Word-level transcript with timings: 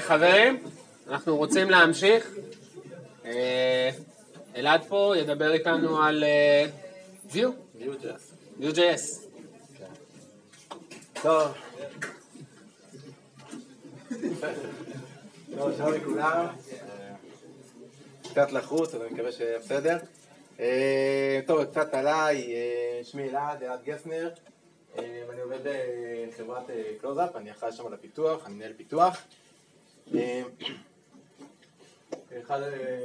חברים, 0.00 0.62
אנחנו 1.08 1.36
רוצים 1.36 1.70
להמשיך. 1.70 2.30
אה, 3.24 3.90
אלעד 4.56 4.84
פה 4.88 5.14
ידבר 5.16 5.52
איתנו 5.52 6.02
על 6.02 6.24
אה, 6.24 6.66
Vue, 7.30 7.80
Vue.js. 8.60 9.28
טוב. 11.22 11.52
טוב, 15.56 15.76
שלום 15.76 15.92
לכולם. 15.94 16.46
קצת 18.22 18.52
לחוץ, 18.52 18.94
אבל 18.94 19.04
אני 19.04 19.14
מקווה 19.14 19.32
שיהיה 19.32 19.58
בסדר. 19.58 19.98
אה, 20.60 21.40
טוב, 21.46 21.64
קצת 21.64 21.94
עליי, 21.94 22.54
אה, 22.54 23.04
שמי 23.04 23.28
אלעד, 23.28 23.62
אלעד 23.62 23.80
גסנר. 23.84 24.30
אה, 24.98 25.22
אני 25.32 25.40
עובד 25.40 25.58
בחברת 26.28 26.70
CloseApp, 27.00 27.36
אני 27.36 27.50
אחראי 27.50 27.72
שם 27.72 27.86
על 27.86 27.94
הפיתוח, 27.94 28.46
אני 28.46 28.54
מנהל 28.54 28.72
פיתוח. 28.76 29.22
אה, 30.14 30.42
אחד 32.42 32.60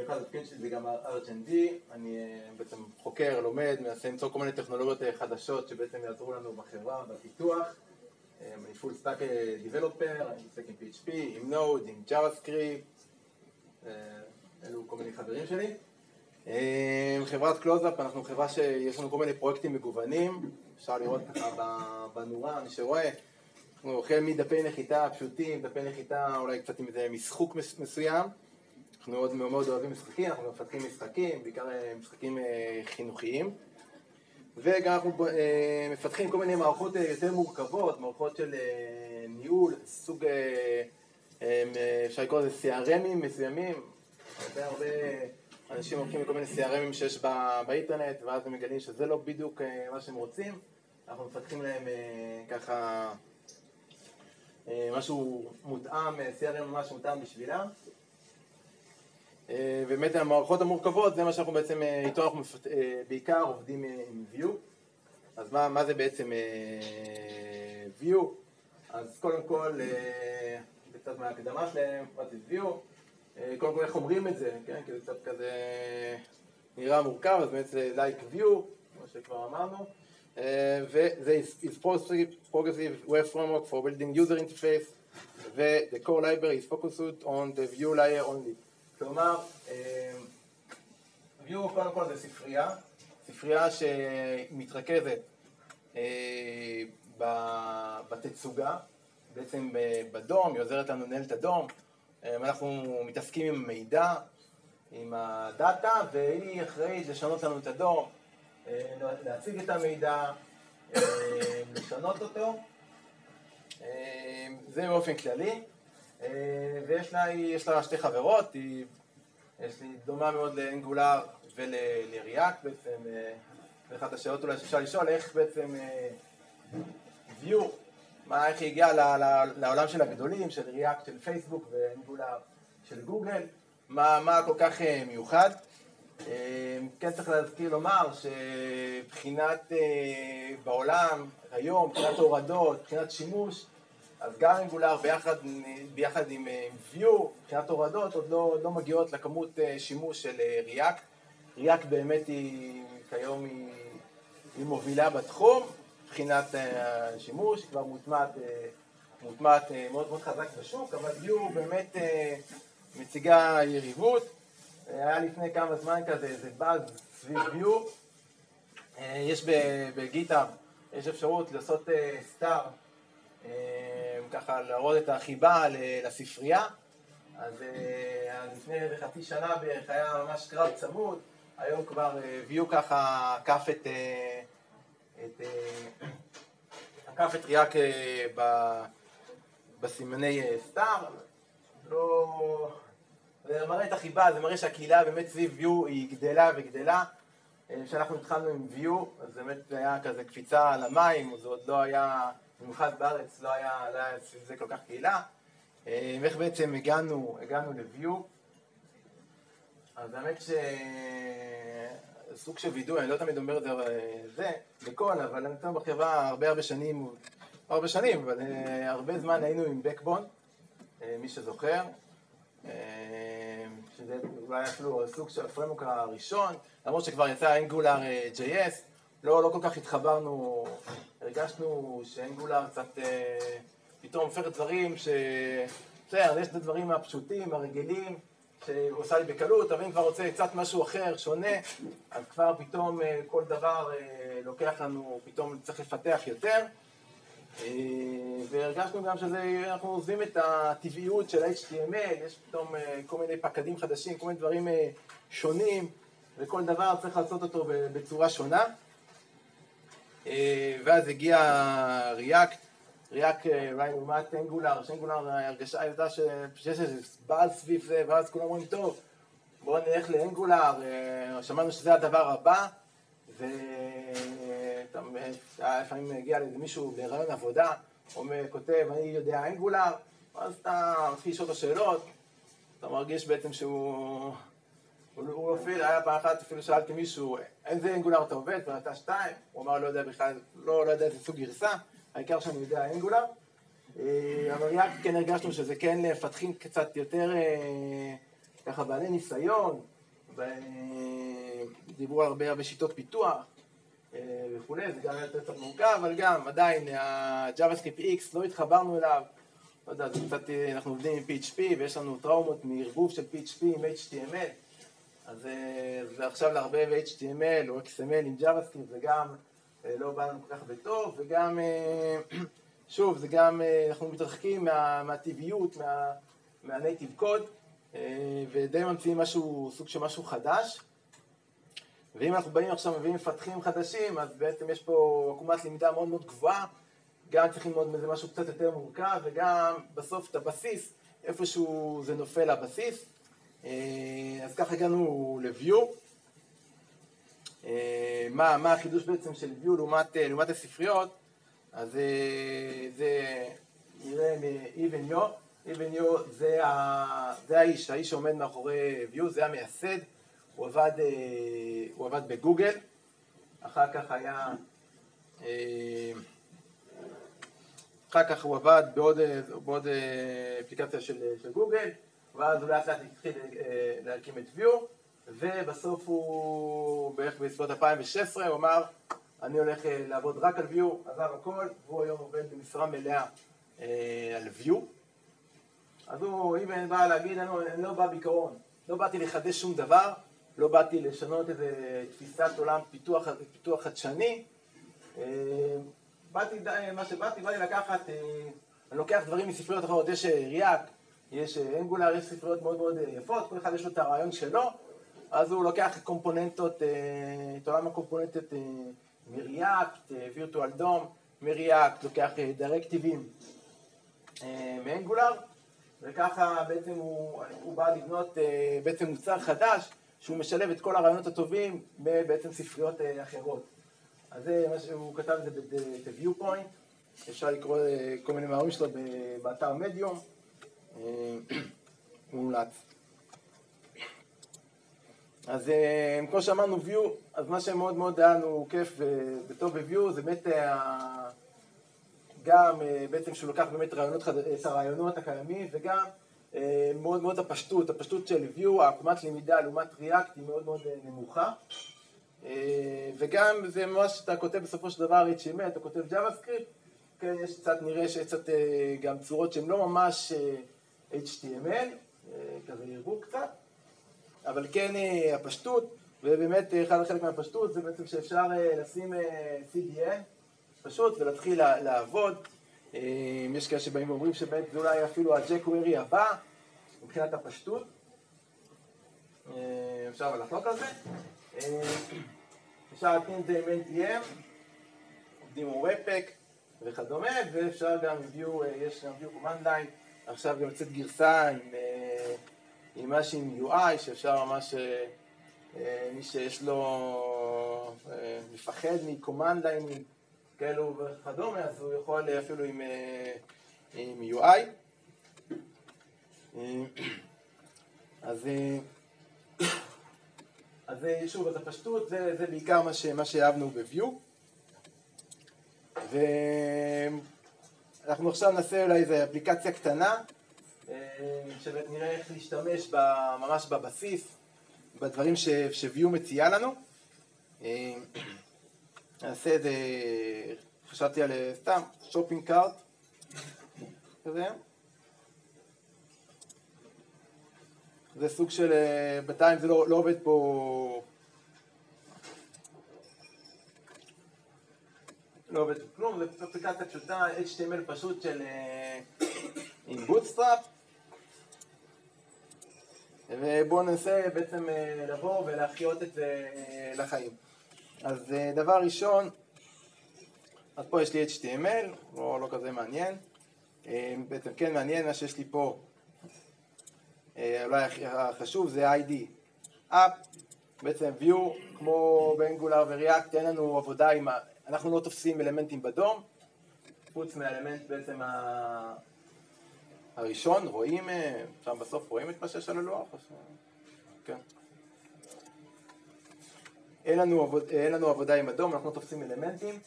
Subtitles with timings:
[0.06, 1.52] אחד התפקידים שלי זה גם R&D,
[1.92, 6.54] אני אה, בעצם חוקר, לומד, מנסה למצוא כל מיני טכנולוגיות אה, חדשות שבעצם יעזרו לנו
[6.54, 7.76] בחברה, בפיתוח.
[8.42, 9.18] אה, אני full stack
[9.64, 13.04] developer, אני מתעסק עם PHP, עם Node, עם JavaScript,
[13.86, 13.92] אה,
[14.64, 15.74] אלו כל מיני חברים שלי.
[16.48, 22.64] אה, חברת CloseApp, אנחנו חברה שיש לנו כל מיני פרויקטים מגוונים, אפשר לראות ככה בנורה,
[22.64, 23.10] מי שרואה.
[23.84, 28.26] אנחנו החל מדפי נחיתה פשוטים, דפי נחיתה אולי קצת עם איזה משחוק מס- מסוים.
[28.98, 33.54] אנחנו מאוד מאוד אוהבים משחקים, אנחנו מפתחים משחקים, בעיקר אה, משחקים אה, חינוכיים.
[34.58, 38.56] וגם אנחנו אה, מפתחים כל מיני מערכות יותר מורכבות, מערכות של
[39.30, 40.26] ניהול, סוג,
[42.06, 43.76] אפשר לקרוא לזה CRMים מסוימים.
[44.40, 44.86] הרבה הרבה
[45.72, 50.02] אנשים הולכים לכל מיני CRMים שיש בא, באינטרנט, ואז הם מגלים שזה לא בדיוק מה
[50.02, 50.60] שהם רוצים.
[51.08, 51.84] אנחנו מפתחים להם
[52.50, 53.14] ככה
[54.68, 57.68] משהו מותאם, אה, CRM ממש מותאם בשבילם.
[59.50, 63.86] אה, באמת המערכות המורכבות זה מה שאנחנו בעצם, אה, איתו אנחנו מפת- אה, בעיקר עובדים
[63.86, 64.48] אה, עם View.
[65.38, 68.18] אז מה, מה זה בעצם אה, View?
[68.90, 70.60] אז קודם כל, אה,
[70.94, 72.66] זה קצת מההקדמה שלהם, מה זה View?
[73.38, 74.82] אה, קודם כל איך אומרים את זה, כן?
[74.86, 75.52] כי זה קצת כזה
[76.78, 78.42] נראה מורכב, אז באמת זה Like View,
[78.98, 79.86] כמו שכבר אמרנו.
[80.38, 81.66] אה, וזה is-
[82.54, 84.88] progressive- web framework for building user interface
[85.56, 88.54] ו-the core library is focused on the view layer only.
[89.00, 89.36] כלומר,
[89.72, 90.14] אה,
[91.48, 92.70] view קודם כל זה ספרייה,
[93.28, 95.20] ספרייה שמתרכזת
[95.96, 96.82] אה,
[98.10, 98.78] בתצוגה,
[99.36, 99.70] בעצם
[100.12, 101.68] בדום, היא עוזרת לנו לנהל את הדום,
[102.24, 104.14] אנחנו מתעסקים עם מידע,
[104.92, 108.10] עם הדאטה, והיא אחראית לשנות לנו את הדום,
[109.26, 110.32] להציג את המידע,
[110.96, 111.02] אה,
[111.76, 112.60] לשנות אותו,
[113.82, 115.62] אה, זה באופן כללי,
[116.24, 116.30] אה,
[116.88, 118.86] ויש לה, יש לה שתי חברות, היא,
[119.60, 121.20] יש לי דומה מאוד לאנגולר
[121.56, 123.34] ולריאקט בעצם, אה,
[123.90, 126.10] ואחת השאלות אולי שאפשר לשאול, איך בעצם אה,
[127.44, 127.64] view,
[128.28, 129.18] מה, איך היא הגיעה
[129.58, 132.38] לעולם של הגדולים, של ריאקט של פייסבוק ואנגולר
[132.90, 133.42] של גוגל,
[133.90, 135.50] מה, מה כל כך אה, מיוחד.
[136.28, 143.66] אה, כן צריך להזכיר לומר שבחינת אה, בעולם היום, מבחינת הורדות, מבחינת שימוש,
[144.20, 145.36] אז גם אנגולר ביחד,
[145.94, 150.36] ביחד עם אה, View, מבחינת הורדות, עוד לא, לא מגיעות לכמות אה, שימוש של
[150.66, 151.02] ריאקט.
[151.58, 153.68] ריאקט באמת היא, כיום היא,
[154.58, 155.64] היא מובילה בתחום,
[156.06, 158.30] מבחינת השימוש, כבר מוטמעת,
[159.92, 161.96] מאוד מאוד חזק בשוק, אבל View באמת
[163.00, 164.43] מציגה יריבות.
[164.90, 166.82] אה, היה לפני כמה זמן כזה איזה באז
[167.22, 167.68] סביב View.
[169.00, 169.46] אה, יש
[169.96, 170.48] בגיטאב,
[170.94, 171.90] יש אפשרות לעשות
[172.36, 172.62] סטאר,
[174.32, 175.66] ככה להראות את החיבה
[176.04, 176.66] לספרייה.
[177.38, 181.20] אז אה, לפני חצי שנה בערך היה ממש קרב צמוד,
[181.58, 184.42] היום כבר אה, View ככה עקף את, אה,
[185.26, 186.08] את, אה,
[187.08, 188.86] עקף את ריאק אה,
[189.82, 191.06] בסימני אה, סטאר.
[191.90, 192.74] לא...
[193.48, 197.04] זה מראה את החיבה, זה מראה שהקהילה באמת סביב View היא גדלה וגדלה.
[197.72, 201.60] אה, כשאנחנו התחלנו עם View, אז באמת זה היה כזה קפיצה על המים, זה עוד
[201.68, 202.32] לא היה,
[202.62, 205.22] במיוחד בארץ, לא היה, לא היה סביב זה כל כך קהילה.
[205.88, 208.24] אה, ואיך בעצם הגענו, הגענו ל-View.
[209.96, 210.44] אז האמת
[212.36, 213.64] שסוג של וידוי, אני לא תמיד אומר את
[214.36, 214.52] זה, אה,
[214.88, 217.10] בקול, אבל אני נמצא בחברה הרבה הרבה שנים,
[217.70, 219.82] הרבה שנים, אבל אה, הרבה זמן היינו עם
[221.02, 221.84] אה, מי שזוכר.
[224.12, 226.54] אה, שזה אולי אפילו סוג של הפרמוק הראשון,
[226.86, 227.98] למרות שכבר יצא אנגולר
[228.36, 228.74] JS,
[229.24, 230.66] לא, לא כל כך התחברנו,
[231.22, 233.58] הרגשנו שאנגולר קצת אה,
[234.02, 235.08] פתאום הופכת דברים ש...
[236.08, 238.18] בסדר, יש את הדברים הפשוטים, הרגילים,
[238.66, 241.58] שהוא עושה לי בקלות, אבל אם כבר רוצה קצת משהו אחר, שונה,
[242.12, 246.66] אז כבר פתאום אה, כל דבר אה, לוקח לנו, פתאום צריך לפתח יותר.
[247.62, 247.68] אה,
[248.50, 254.18] והרגשנו גם שאנחנו עוזבים את הטבעיות של ה-HTML, יש פתאום אה, כל מיני פקדים חדשים,
[254.18, 254.90] כל מיני דברים אה,
[255.30, 255.88] שונים,
[256.38, 258.64] וכל דבר צריך לעשות אותו בצורה שונה.
[260.84, 261.38] ואז הגיע
[262.18, 262.56] React,
[263.12, 266.96] ריאק אולי לעומת אנגולר, שאנגולר הרגשה הייתה שיש איזה
[267.28, 269.00] בעל סביב זה, ואז כולם אומרים, טוב,
[269.64, 270.74] בואו נלך לאנגולר,
[271.42, 272.68] שמענו שזה הדבר הבא,
[275.58, 277.72] ולפעמים מגיע לאיזה מישהו לרעיון עבודה,
[278.14, 279.92] הוא כותב, אני יודע אנגולר,
[280.36, 282.06] ואז אתה מתחיל לשאול את השאלות,
[282.80, 284.34] אתה מרגיש בעצם שהוא...
[285.16, 288.60] הוא אפילו, היה פעם אחת, אפילו שאלתי מישהו, איזה אנגולר אתה עובד?
[288.68, 289.36] ואתה שתיים?
[289.52, 291.70] הוא אמר, לא יודע בכלל, לא, לא יודע איזה סוג גרסה,
[292.16, 293.24] העיקר שאני יודע אנגולר.
[294.00, 298.16] אה, אבל רק כן הרגשנו שזה כן מפתחים קצת יותר אה,
[298.66, 299.80] ככה בעלי ניסיון,
[301.98, 303.38] דיברו הרבה הרבה שיטות פיתוח
[304.16, 309.24] אה, וכולי, זה גם יותר קצת מורכב, אבל גם עדיין ה-JavaScript X לא התחברנו אליו,
[309.88, 313.82] לא יודע, זה קצת, אנחנו עובדים עם PHP ויש לנו טראומות מערבוב של PHP עם
[313.86, 314.52] HTML,
[315.26, 315.48] אז
[316.18, 319.28] זה עכשיו לערבב HTML או XML עם JavaScript זה גם
[320.00, 321.60] לא בא לנו כל כך בטוב, וגם,
[322.90, 326.12] שוב, זה גם, אנחנו מתרחקים מה, מהטבעיות, מה,
[326.64, 327.42] מהנייטיב קוד,
[328.52, 330.80] ודי ממציאים משהו, סוג של משהו חדש.
[332.16, 336.26] ואם אנחנו באים עכשיו ומביאים מפתחים חדשים, אז בעצם יש פה עקומת למידה מאוד מאוד
[336.26, 336.66] גבוהה,
[337.30, 340.90] גם צריך ללמוד מזה משהו קצת יותר מורכב, וגם בסוף את הבסיס,
[341.24, 343.06] איפשהו זה נופל הבסיס.
[344.44, 345.76] אז ככה הגענו ל-view.
[348.30, 351.16] מה, מה החידוש בעצם של view לעומת, לעומת הספריות,
[351.74, 351.92] אז
[352.98, 353.48] זה
[354.06, 355.20] נראה מ-Even Yo.
[355.66, 356.62] Even Yo זה,
[357.48, 359.98] זה האיש, האיש שעומד מאחורי view, זה המייסד.
[360.56, 360.92] הוא עבד,
[361.96, 362.74] הוא עבד בגוגל,
[363.62, 364.48] אחר כך היה,
[368.10, 369.20] אחר כך הוא עבד בעוד,
[369.66, 369.88] בעוד
[370.60, 371.90] אפליקציה של, של גוגל,
[372.36, 373.34] ואז הוא לאט לאט התחיל
[374.06, 374.70] להקים את view,
[375.28, 378.84] ובסוף הוא, בערך בסביבות 2016, הוא אמר,
[379.44, 383.26] אני הולך לעבוד רק על view, עזב הכל, והוא היום עובד במשרה מלאה
[384.36, 384.76] על view.
[386.08, 388.58] אז הוא, אם בא להגיד, אני לא בא בעיקרון,
[388.90, 390.14] לא באתי לחדש שום דבר,
[390.58, 394.44] לא באתי לשנות איזה תפיסת עולם פיתוח, פיתוח חדשני.
[396.32, 396.56] באתי,
[396.94, 400.80] מה שבאתי, באתי לקחת, אני לוקח דברים מספריות אחרות, יש ריאק,
[401.32, 404.62] יש אנגולר, יש ספריות מאוד מאוד יפות, כל אחד יש לו את הרעיון שלו,
[405.32, 406.82] אז הוא לוקח קומפוננטות,
[407.64, 408.44] את עולם הקומפוננטות
[409.36, 411.10] מריאקט, וירטואל דום,
[411.42, 413.24] מריאקט, לוקח דירקטיבים
[414.86, 415.32] מאנגולר,
[416.04, 418.38] וככה בעצם הוא, הוא בא לבנות
[418.84, 419.90] בעצם מוצר חדש,
[420.20, 423.64] שהוא משלב את כל הרעיונות הטובים בעצם ספריות אחרות.
[424.32, 425.62] אז זה מה שהוא כתב את זה
[426.06, 427.78] ב-Viewpoint, אפשר לקרוא
[428.24, 428.88] כל מיני מאמרים שלו
[429.42, 430.20] באתר מדיום,
[432.34, 432.68] מומלץ.
[435.48, 435.72] אז
[436.30, 439.00] כמו שאמרנו view, אז מה שמאוד מאוד היה לנו כיף
[439.48, 440.48] וטוב ב-view זה באמת
[442.44, 443.94] גם בעצם שהוא לוקח באמת
[444.60, 446.06] את הרעיונות הקיימים וגם
[447.02, 451.52] מאוד מאוד הפשטות, הפשטות של view, העקומת למידה לעומת react היא מאוד מאוד נמוכה.
[453.18, 456.64] וגם זה ממש, אתה כותב בסופו של דבר HTML, אתה כותב JavaScript,
[457.20, 458.50] כן, יש קצת, נראה שיש קצת
[459.02, 460.34] גם צורות שהן לא ממש
[461.12, 461.88] HTML,
[462.68, 463.50] כזה ירבו קצת,
[464.46, 464.94] אבל כן
[465.34, 468.44] הפשטות, ובאמת אחד החלק מהפשטות זה בעצם שאפשר
[468.78, 469.14] לשים
[469.74, 470.20] CDN
[470.84, 472.48] פשוט ולהתחיל לעבוד.
[472.94, 476.32] יש כאלה שבאים ואומרים שבאמת זה אולי אפילו ה-jQuery הבא
[477.04, 477.84] מבחינת הפשטות.
[480.10, 480.86] אפשר לחלוק על זה.
[482.94, 484.24] אפשר להתקין את זה עם NTM,
[485.42, 486.32] עובדים עם Webpack
[486.82, 489.88] וכדומה, ואפשר גם view, יש גם view command line,
[490.28, 491.50] עכשיו גם יוצאת גרסה
[492.96, 494.76] עם משהו עם UI, שאפשר ממש,
[496.14, 497.96] מי שיש לו,
[498.54, 499.94] מפחד מ-command line
[500.64, 502.82] כאלו וכדומה, אז הוא יכול אפילו עם,
[503.94, 504.60] עם UI.
[508.22, 508.48] אז,
[510.88, 514.06] אז שוב, אז הפשטות זה, זה בעיקר מה, ש, מה שאהבנו ב-View.
[518.06, 520.16] ואנחנו עכשיו נעשה אולי איזו אפליקציה קטנה,
[521.60, 522.92] שנראה איך להשתמש
[523.40, 524.28] ממש בבסיס,
[525.00, 526.76] בדברים ש-View מציעה לנו.
[529.24, 529.74] נעשה את זה,
[530.90, 532.74] חשבתי על סתם, שופינג קארט,
[534.26, 534.46] כזה.
[538.16, 538.74] זה סוג של,
[539.26, 541.04] בינתיים זה לא, לא עובד פה,
[545.50, 548.42] לא עובד כלום, זה אפליקציה פשוטה, HTML פשוט של,
[549.88, 550.60] עם Bootstrap.
[553.30, 554.68] ובואו ננסה בעצם
[555.08, 556.50] לבוא ולהחיות את זה
[556.98, 557.32] לחיים.
[558.04, 559.30] אז דבר ראשון,
[560.76, 563.16] אז פה יש לי HTML, לא, לא כזה מעניין.
[563.88, 565.80] אה, בעצם כן מעניין מה שיש לי פה,
[567.38, 569.12] אה, אולי החשוב זה ID.
[569.92, 569.96] App,
[570.82, 574.28] בעצם view, כמו באנגולר וריאקט, אין לנו עבודה עם.
[574.68, 576.24] אנחנו לא תופסים אלמנטים בדום,
[577.14, 578.96] חוץ מהאלמנט בעצם ה...
[580.16, 583.08] הראשון, רואים, אה, שם בסוף רואים את מה שיש על הלוח?
[584.26, 584.38] כן.
[587.06, 589.80] אין לנו, עבוד, אין לנו עבודה עם אדום, אנחנו לא תופסים אלמנטים.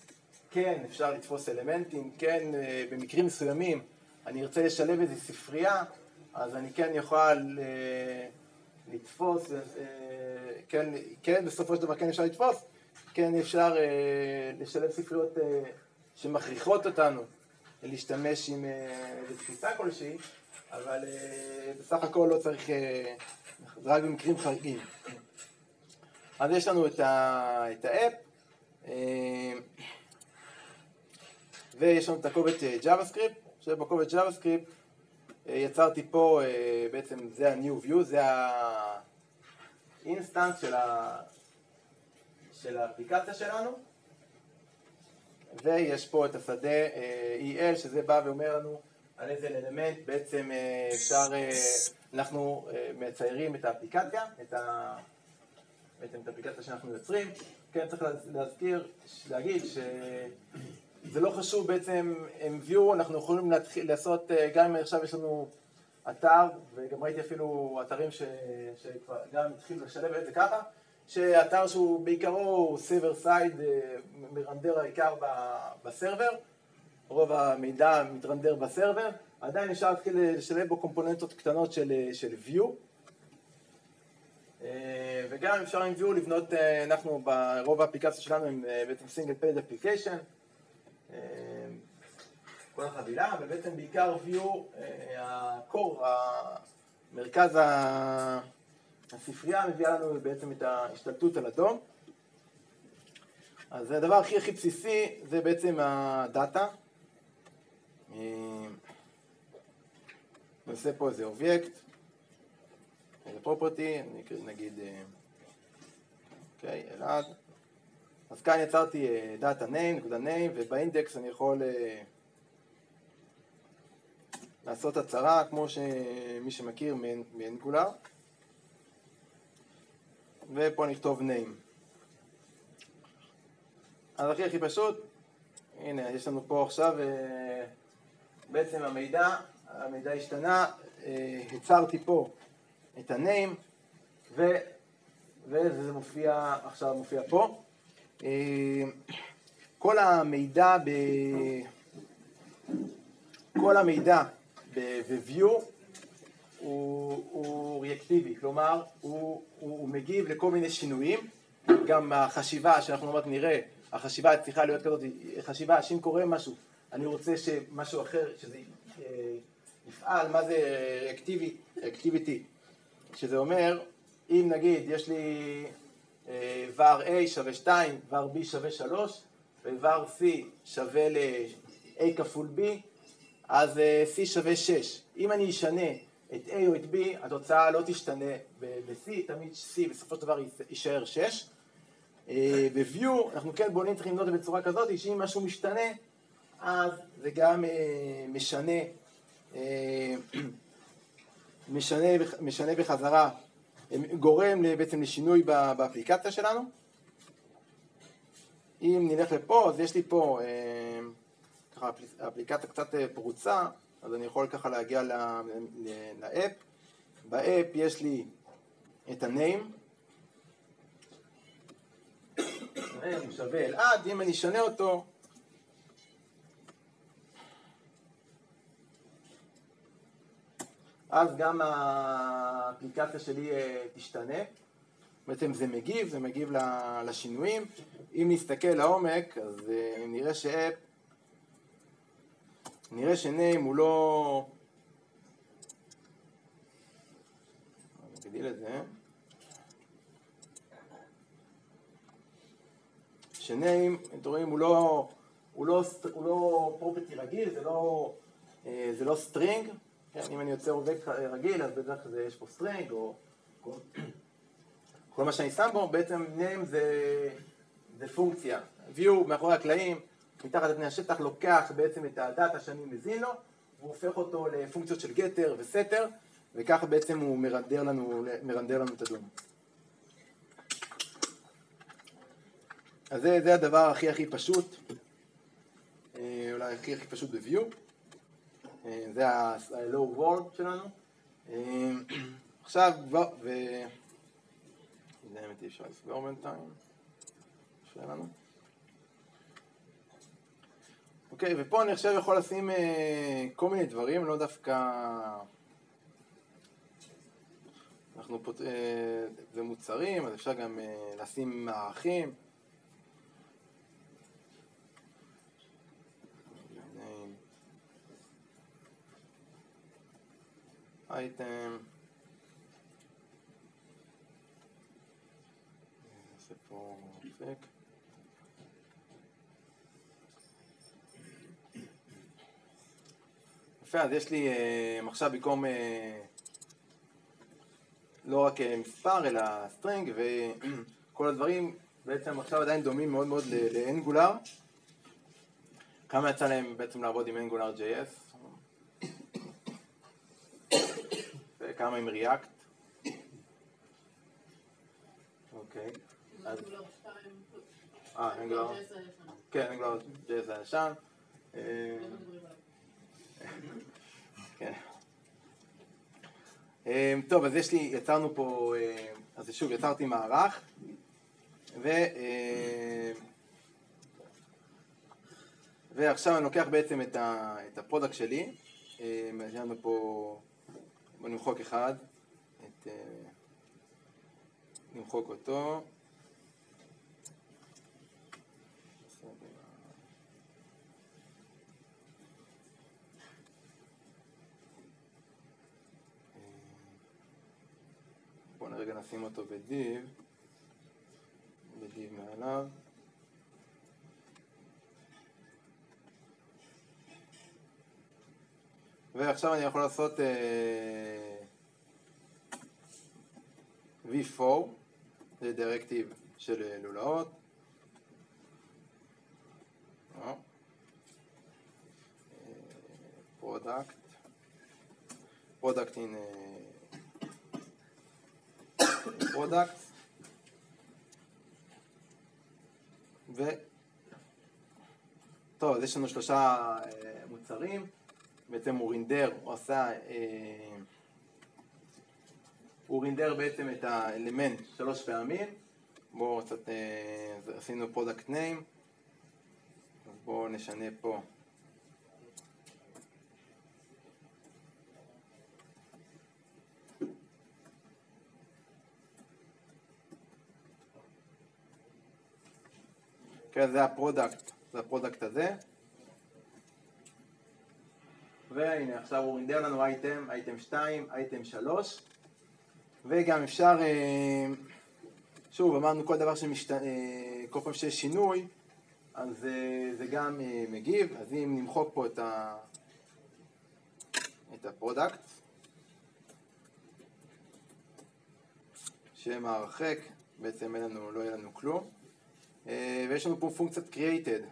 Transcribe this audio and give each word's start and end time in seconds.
כן, 0.50 0.82
אפשר 0.88 1.14
לתפוס 1.14 1.48
אלמנטים, 1.48 2.10
כן, 2.18 2.54
אה, 2.54 2.84
במקרים 2.90 3.26
מסוימים 3.26 3.82
אני 4.26 4.42
ארצה 4.42 4.62
לשלב 4.62 5.00
איזו 5.00 5.20
ספרייה, 5.20 5.84
אז 6.34 6.56
אני 6.56 6.72
כן 6.72 6.98
אוכל 6.98 7.16
אה, 7.16 8.26
לתפוס, 8.92 9.52
אה, 9.52 9.56
כן, 10.68 10.90
כן, 11.22 11.44
בסופו 11.44 11.76
של 11.76 11.82
דבר 11.82 11.94
כן 11.94 12.08
אפשר 12.08 12.24
לתפוס, 12.24 12.56
כן 13.14 13.34
אפשר 13.34 13.76
לשלב 14.60 14.90
ספריות 14.90 15.34
שמכריחות 16.16 16.86
אותנו 16.86 17.22
להשתמש 17.82 18.50
עם 18.50 18.64
איזו 18.64 19.34
תפיסה 19.38 19.76
כלשהי, 19.76 20.16
אבל 20.72 21.04
בסך 21.80 22.04
הכל 22.04 22.28
לא 22.30 22.38
צריך, 22.38 22.66
זה 23.82 23.90
רק 23.90 24.02
במקרים 24.02 24.38
חריגים. 24.38 24.78
אז 26.38 26.50
יש 26.50 26.68
לנו 26.68 26.86
את, 26.86 27.00
ה 27.84 27.90
app. 27.90 28.12
ויש 31.78 32.08
לנו 32.08 32.20
את 32.20 32.26
הקובץ 32.26 32.60
JavaScript, 32.82 33.48
שבקובץ 33.60 34.14
JavaScript 34.14 34.70
אה, 35.48 35.54
יצרתי 35.54 36.02
פה, 36.10 36.42
אה, 36.44 36.86
בעצם 36.92 37.18
זה 37.34 37.52
ה-new 37.52 37.86
Vue, 37.86 38.02
זה 38.02 38.20
ה 40.04 40.10
instance 40.10 40.60
של, 40.60 40.74
ה... 40.74 41.18
של 42.62 42.78
האפליקציה 42.78 43.34
שלנו, 43.34 43.70
ויש 45.62 46.08
פה 46.08 46.26
את 46.26 46.34
השדה 46.34 46.68
אה, 46.68 47.38
EL, 47.40 47.76
שזה 47.76 48.02
בא 48.02 48.22
ואומר 48.24 48.58
לנו 48.58 48.80
על 49.16 49.30
איזה 49.30 49.46
אלמנט 49.46 49.98
בעצם 50.06 50.50
אפשר, 50.94 51.26
אנחנו 52.14 52.68
מציירים 52.98 53.54
את 53.54 53.64
האפליקציה, 53.64 54.24
את 54.42 54.52
ה... 54.52 54.96
בעצם 56.00 56.18
את 56.22 56.28
האפליקציה 56.28 56.62
שאנחנו 56.62 56.92
יוצרים. 56.92 57.28
כן, 57.72 57.86
צריך 57.88 58.04
להזכיר, 58.32 58.86
להגיד 59.30 59.64
ש... 59.64 59.78
זה 61.12 61.20
לא 61.20 61.30
חשוב 61.30 61.66
בעצם 61.66 62.14
עם 62.40 62.60
Vue, 62.68 62.94
אנחנו 62.94 63.18
יכולים 63.18 63.50
להתחיל 63.50 63.88
לעשות, 63.88 64.30
אה, 64.30 64.50
גם 64.54 64.64
אם 64.64 64.76
עכשיו 64.76 65.04
יש 65.04 65.14
לנו 65.14 65.48
אתר, 66.10 66.46
וגם 66.74 67.04
ראיתי 67.04 67.20
אפילו 67.20 67.78
אתרים 67.86 68.10
ש, 68.10 68.22
שכבר 68.82 69.16
גם 69.32 69.50
התחילו 69.58 69.86
לשלב 69.86 70.12
את 70.12 70.26
זה 70.26 70.32
ככה, 70.32 70.62
שאתר 71.08 71.66
שהוא 71.66 72.04
בעיקרו 72.04 72.76
server 72.80 73.14
side, 73.14 73.60
אה, 73.60 73.96
מרנדר 74.32 74.80
העיקר 74.80 75.14
בסרבר, 75.84 76.30
רוב 77.08 77.32
המידע 77.32 78.04
מתרנדר 78.14 78.54
בסרבר, 78.54 79.08
עדיין 79.40 79.70
אפשר 79.70 79.90
להתחיל 79.90 80.20
לשלב 80.20 80.68
בו 80.68 80.76
קומפוננטות 80.76 81.32
קטנות 81.32 81.72
של, 81.72 81.92
של 82.12 82.34
view. 82.46 82.64
אה, 85.26 85.30
וגם 85.30 85.62
אפשר 85.62 85.82
עם 85.82 85.94
view 85.94 86.12
לבנות, 86.12 86.52
אנחנו 86.84 87.22
ברוב 87.24 87.80
האפליקציה 87.80 88.22
שלנו 88.22 88.44
עם 88.44 88.64
בעצם 88.88 89.04
single 89.04 89.42
page 89.42 89.58
application, 89.58 90.16
כל 92.74 92.84
החבילה, 92.84 93.34
ובעצם 93.40 93.76
בעיקר 93.76 94.16
view, 94.26 94.46
הקור, 95.18 96.04
מרכז 97.14 97.58
הספרייה 99.12 99.66
מביאה 99.66 99.98
לנו 99.98 100.20
בעצם 100.20 100.52
את 100.52 100.62
ההשתלטות 100.62 101.36
על 101.36 101.46
אדום. 101.46 101.80
אז 103.70 103.90
הדבר 103.90 104.14
הכי 104.14 104.36
הכי 104.36 104.52
בסיסי 104.52 105.20
זה 105.28 105.40
בעצם 105.40 105.76
ה 105.78 105.93
data. 105.93 106.68
נעשה 110.66 110.92
פה 110.98 111.08
איזה 111.08 111.24
אובייקט, 111.24 111.70
איזה 113.26 113.40
property, 113.40 114.02
נגיד, 114.44 114.72
אוקיי, 116.66 116.84
אלעד. 116.96 117.24
אז 118.30 118.42
כאן 118.42 118.60
יצרתי 118.60 119.08
data 119.40 119.64
name, 119.64 119.96
נקודה 119.96 120.16
name, 120.16 120.50
ובאינדקס 120.54 121.16
אני 121.16 121.28
יכול 121.28 121.62
אה, 121.62 121.64
לעשות 124.66 124.96
הצהרה, 124.96 125.44
כמו 125.50 125.68
שמי 125.68 126.50
שמכיר 126.50 126.96
מ 127.34 127.40
Angular, 127.40 127.88
ופה 130.54 130.86
נכתוב 130.86 131.20
name. 131.20 131.50
אז 134.18 134.30
הכי 134.30 134.44
הכי 134.44 134.58
פשוט, 134.58 135.04
הנה, 135.78 136.10
יש 136.10 136.28
לנו 136.28 136.44
פה 136.46 136.62
עכשיו, 136.66 136.96
uh, 136.98 137.02
בעצם 138.52 138.82
המידע, 138.82 139.36
המידע 139.68 140.12
השתנה, 140.12 140.66
הצרתי 141.52 141.98
פה 142.04 142.30
את 142.98 143.10
ה-name, 143.10 143.54
ו... 144.36 144.75
וזה 145.48 145.92
מופיע, 145.92 146.54
עכשיו 146.64 146.94
מופיע 146.94 147.20
פה. 147.28 147.58
אה, 148.24 148.82
כל 149.78 149.98
המידע 149.98 150.76
ב... 150.84 150.90
כל 153.60 153.76
המידע 153.76 154.22
ב-view 154.74 155.44
הוא, 156.58 157.24
הוא 157.30 157.82
ריאקטיבי, 157.82 158.34
כלומר 158.40 158.82
הוא, 159.00 159.42
הוא 159.60 159.88
מגיב 159.88 160.28
לכל 160.28 160.50
מיני 160.50 160.70
שינויים, 160.70 161.18
גם 161.86 162.12
החשיבה 162.12 162.82
שאנחנו 162.82 163.10
עוד 163.10 163.26
נראה, 163.26 163.60
החשיבה 163.92 164.36
צריכה 164.36 164.64
להיות 164.64 164.82
כזאת, 164.82 165.00
חשיבה 165.40 165.82
שאם 165.82 166.00
קורה 166.00 166.24
משהו, 166.24 166.56
אני 166.92 167.06
רוצה 167.06 167.36
שמשהו 167.36 168.02
אחר, 168.02 168.28
שזה 168.38 168.56
אה, 168.98 169.34
יפעל, 169.88 170.28
מה 170.28 170.44
זה 170.44 170.56
ריאקטיבי, 171.02 171.54
ריאקטיביטי, 171.82 172.42
שזה 173.14 173.36
אומר, 173.36 173.80
אם 174.30 174.52
נגיד 174.56 174.82
יש 174.90 175.08
לי 175.08 175.64
ור 176.76 177.02
A 177.02 177.26
שווה 177.26 177.54
2, 177.54 178.00
ור 178.10 178.30
B 178.34 178.44
שווה 178.44 178.70
3, 178.70 179.20
וור 179.64 180.04
C 180.18 180.24
שווה 180.64 181.08
ל-A 181.08 182.04
כפול 182.16 182.48
B, 182.56 182.60
אז 183.48 183.78
אה, 183.78 184.04
C 184.16 184.26
שווה 184.26 184.56
6. 184.56 185.00
אם 185.16 185.32
אני 185.32 185.50
אשנה 185.50 185.90
את 186.34 186.40
A 186.48 186.66
או 186.66 186.74
את 186.74 186.80
B, 186.92 186.96
התוצאה 187.22 187.70
לא 187.70 187.82
תשתנה 187.86 188.32
ב-C, 188.60 189.10
תמיד 189.26 189.52
C 189.52 189.90
בסופו 189.90 190.16
של 190.16 190.22
דבר 190.22 190.42
יישאר 190.70 191.04
6. 191.04 191.44
אה, 192.28 192.68
ב-view, 192.74 193.34
אנחנו 193.34 193.52
כן 193.54 193.72
בונים, 193.72 193.94
צריכים 193.94 194.12
לבנות 194.12 194.28
את 194.28 194.32
זה 194.32 194.38
בצורה 194.38 194.62
כזאת, 194.62 194.98
שאם 194.98 195.18
משהו 195.18 195.40
משתנה, 195.40 195.92
אז 196.60 196.92
זה 197.22 197.30
גם 197.30 197.64
אה, 197.64 198.26
משנה, 198.28 198.72
משנה, 201.68 202.06
משנה 202.40 202.74
בחזרה 202.74 203.30
גורם 204.20 204.62
בעצם 204.62 205.02
לשינוי 205.02 205.42
באפליקציה 205.42 206.32
שלנו. 206.32 206.60
אם 208.82 209.08
נלך 209.10 209.32
לפה, 209.32 209.70
אז 209.70 209.80
יש 209.80 209.94
לי 209.94 210.02
פה, 210.02 210.40
אה, 210.42 211.00
ככה 211.76 211.90
האפליקציה 212.18 212.70
קצת 212.70 212.94
אה, 212.94 213.08
פרוצה, 213.14 213.66
אז 214.02 214.14
אני 214.14 214.26
יכול 214.26 214.46
ככה 214.46 214.68
להגיע 214.68 215.02
לאפ. 216.20 216.52
באפ 217.28 217.66
יש 217.74 218.02
לי 218.02 218.24
את 219.12 219.22
ה-name, 219.22 219.62
name 222.38 223.32
שווה 223.36 223.66
אלעד, 223.66 224.06
אם 224.06 224.20
אני 224.20 224.30
אשנה 224.30 224.60
אותו, 224.60 225.04
אז 231.10 231.36
גם 231.36 231.60
האפליקציה 231.60 233.20
שלי 233.20 233.50
אה, 233.50 233.86
תשתנה. 233.94 234.38
בעצם 235.28 235.54
זה 235.54 235.66
מגיב, 235.66 236.08
זה 236.08 236.18
מגיב 236.18 236.52
לשינויים. 237.04 237.64
אם 238.14 238.26
נסתכל 238.30 238.68
לעומק, 238.68 239.38
אז 239.38 239.70
אה, 239.70 240.04
נראה 240.08 240.34
ש 240.34 240.48
app, 240.48 240.74
נראה 242.92 243.16
ש 243.16 243.32
name 243.32 243.64
הוא 243.64 243.76
לא... 243.76 244.46
נגדיל 248.24 248.46
את 248.46 248.58
זה. 248.58 248.80
ש 253.32 253.51
name, 253.51 253.98
אתם 254.20 254.28
רואים, 254.28 254.50
הוא 254.50 254.58
לא, 254.58 255.08
הוא 255.54 255.66
לא, 255.66 255.84
הוא 256.12 256.24
לא 256.24 256.76
property 256.78 257.14
רגיל, 257.14 257.50
זה 257.54 257.60
לא, 257.60 258.12
אה, 258.66 258.92
זה 258.98 259.04
לא 259.04 259.16
string, 259.16 259.68
כן, 260.16 260.32
אם 260.32 260.40
אני 260.40 260.50
יוצר 260.50 260.72
אובייקט 260.72 261.08
רגיל, 261.08 261.62
אז 261.62 261.70
בדרך 261.72 262.02
כלל 262.02 262.20
יש 262.26 262.34
פה 262.34 262.46
string, 262.46 262.90
או 262.90 263.14
כל 265.10 265.24
מה 265.24 265.32
שאני 265.32 265.50
שם 265.50 265.68
בו, 265.72 265.88
בעצם 265.88 266.26
name 266.38 266.64
זה, 266.64 266.82
זה 267.98 268.08
פונקציה. 268.08 268.60
view 268.96 269.26
מאחורי 269.26 269.54
הקלעים, 269.54 270.00
מתחת 270.44 270.70
לפני 270.70 270.86
השטח, 270.86 271.20
לוקח 271.20 271.72
בעצם 271.76 272.04
את 272.04 272.18
הדאטה 272.18 272.60
שאני 272.60 272.84
מזין 272.84 273.22
לו, 273.22 273.28
והוא 273.78 273.88
הופך 273.88 274.16
אותו 274.16 274.46
לפונקציות 274.48 275.00
של 275.00 275.12
גטר 275.12 275.54
וסתר, 275.58 276.06
וככה 276.54 276.86
בעצם 276.86 277.20
הוא 277.20 277.38
מרנדר 277.38 277.82
לנו, 277.82 278.24
מרנדר 278.42 278.78
לנו 278.78 278.94
את 278.94 279.02
הדום. 279.02 279.28
אז 283.10 283.22
זה, 283.22 283.40
זה 283.44 283.54
הדבר 283.54 283.90
הכי 283.90 284.08
הכי 284.08 284.26
פשוט, 284.26 284.76
אה, 286.18 286.50
אולי 286.52 286.74
הכי 286.74 286.94
הכי 286.94 287.06
פשוט 287.06 287.30
ב-view, 287.30 287.60
אה, 287.60 287.85
זה 289.12 289.28
ה-low 289.28 290.18
word 290.18 290.56
שלנו. 290.56 290.84
אה, 291.52 291.90
עכשיו, 292.64 292.92
ו... 293.42 293.48
זה 295.32 295.40
האמת 295.40 295.62
אי 295.62 295.66
אפשר 295.66 295.84
לסגור 295.90 296.22
בינתיים, 296.22 296.70
לנו. 298.08 298.26
אוקיי, 301.32 301.54
ופה 301.58 301.82
אני 301.82 301.92
עכשיו 301.92 302.12
יכול 302.12 302.38
לשים 302.38 302.70
אה, 302.70 303.46
כל 303.56 303.70
מיני 303.70 303.86
דברים, 303.86 304.24
לא 304.24 304.36
דווקא... 304.36 304.90
אנחנו 308.16 308.42
פה, 308.42 308.52
אה, 308.64 309.26
זה 309.54 309.62
מוצרים, 309.62 310.26
אז 310.26 310.34
אפשר 310.34 310.52
גם 310.52 310.78
אה, 310.78 311.10
לשים 311.22 311.64
מערכים. 311.64 312.32
אייטם. 321.10 321.76
יפה, 333.82 334.00
אז 334.00 334.12
יש 334.12 334.30
לי 334.30 334.48
עכשיו 335.08 335.30
במקום 335.30 335.64
לא 338.24 338.44
רק 338.44 338.60
מספר 338.60 339.26
אלא 339.26 339.40
string 339.68 340.12
וכל 340.16 341.28
הדברים 341.32 341.76
בעצם 342.06 342.40
עכשיו 342.40 342.62
עדיין 342.62 342.82
דומים 342.82 343.12
מאוד 343.12 343.26
מאוד 343.26 343.44
ל 343.72 343.79
Angular. 343.79 344.32
כמה 346.08 346.30
יצא 346.30 346.48
לכם 346.48 346.76
בעצם 346.76 347.02
לעבוד 347.02 347.28
עם 347.28 347.36
Angular 347.36 347.72
JS? 351.86 351.88
וכמה 351.88 351.96
עם 351.96 352.08
React? 352.08 352.48
אוקיי. 355.52 355.90
אה, 358.16 358.42
Angular. 358.42 358.72
כן, 359.50 359.66
Angular 359.70 359.98
JS 360.28 360.52
הישן. 360.52 360.92
טוב, 367.28 367.44
אז 367.44 367.54
יש 367.54 367.72
לי, 367.72 367.78
יצרנו 367.78 368.34
פה, 368.34 368.74
אה, 368.76 369.06
אז 369.36 369.50
שוב, 369.50 369.72
יצרתי 369.72 370.06
מערך, 370.06 370.60
ו... 371.82 371.88
אה, 371.88 373.12
ועכשיו 375.94 376.36
אני 376.36 376.44
לוקח 376.44 376.66
בעצם 376.70 377.00
את 377.00 377.78
ה 377.78 377.83
product 377.83 378.14
שלי, 378.14 378.54
אה, 379.00 379.30
יש 379.48 379.54
לנו 379.54 379.74
פה, 379.82 380.38
בוא 381.26 381.32
נמחוק 381.32 381.60
אחד, 381.60 381.94
את, 382.64 382.88
נמחוק 384.94 385.28
אותו, 385.28 385.82
רגע 398.76 398.94
נשים 398.94 399.22
אותו 399.22 399.44
בדיב, 399.44 400.14
בדיב 401.80 402.10
מעליו. 402.12 402.66
ועכשיו 409.16 409.54
אני 409.54 409.64
יכול 409.64 409.80
לעשות 409.80 410.12
אה, 410.18 410.22
V4, 414.10 414.42
זה 415.40 415.52
directive 415.52 416.12
של 416.38 416.82
לולאות. 416.82 417.28
product, 423.40 423.94
product 425.60 425.96
in 425.96 426.16
product 429.32 429.74
ו... 433.28 433.42
טוב, 435.58 435.76
אז 435.76 435.82
יש 435.82 435.96
לנו 435.96 436.08
שלושה 436.08 436.36
אה, 436.84 437.26
מוצרים, 437.30 437.86
בעצם 438.48 438.76
הוא 438.76 438.90
רינדר, 438.90 439.32
הוא 439.42 439.52
עשה, 439.52 439.92
אה, 440.08 440.76
הוא 442.86 443.02
רינדר 443.02 443.34
בעצם 443.34 443.70
את 443.70 443.84
האלמנט 443.84 444.60
שלוש 444.76 445.02
פעמים, 445.02 445.48
בואו 446.12 446.42
קצת, 446.44 446.68
אה, 446.68 447.36
עשינו 447.56 447.92
product 447.92 448.28
name, 448.28 448.62
אז 450.06 450.18
בואו 450.24 450.48
נשנה 450.48 450.84
פה. 451.00 451.20
כן, 463.52 463.72
זה 463.72 463.84
ה 463.84 463.92
product, 463.92 464.52
זה 464.72 464.78
ה 464.78 464.84
product 464.84 465.22
הזה. 465.22 465.54
והנה 468.56 468.98
עכשיו 468.98 469.22
הוא 469.22 469.36
רינדר 469.36 469.60
לנו 469.60 469.84
item, 469.84 470.26
item 470.30 470.58
2, 470.58 471.06
אייטם 471.12 471.44
3 471.44 472.00
וגם 473.04 473.42
אפשר, 473.42 473.76
אה, 473.80 474.46
שוב 475.50 475.74
אמרנו 475.76 476.06
כל 476.06 476.16
דבר 476.16 476.34
שמשתנה, 476.34 476.82
אה, 476.82 477.44
כל 477.50 477.60
פעם 477.64 477.72
שיש 477.72 478.00
שינוי 478.00 478.46
אז 479.14 479.46
אה, 479.46 479.90
זה 479.98 480.06
גם 480.06 480.40
מגיב, 480.70 481.16
אז 481.20 481.32
אם 481.32 481.56
נמחוק 481.58 481.90
פה 481.94 482.06
את, 482.06 482.18
ה, 482.18 482.56
את 484.54 484.66
ה 484.66 484.73
product 484.73 485.20
שם 489.14 489.46
הרחק, 489.46 489.98
בעצם 490.38 490.76
אין 490.76 490.84
לנו, 490.84 491.12
לא 491.12 491.20
יהיה 491.20 491.36
לנו 491.36 491.54
כלום. 491.54 491.84
ויש 493.08 493.26
לנו 493.26 493.40
פה 493.40 493.50
פונקציית 493.56 493.94
created. 493.94 494.44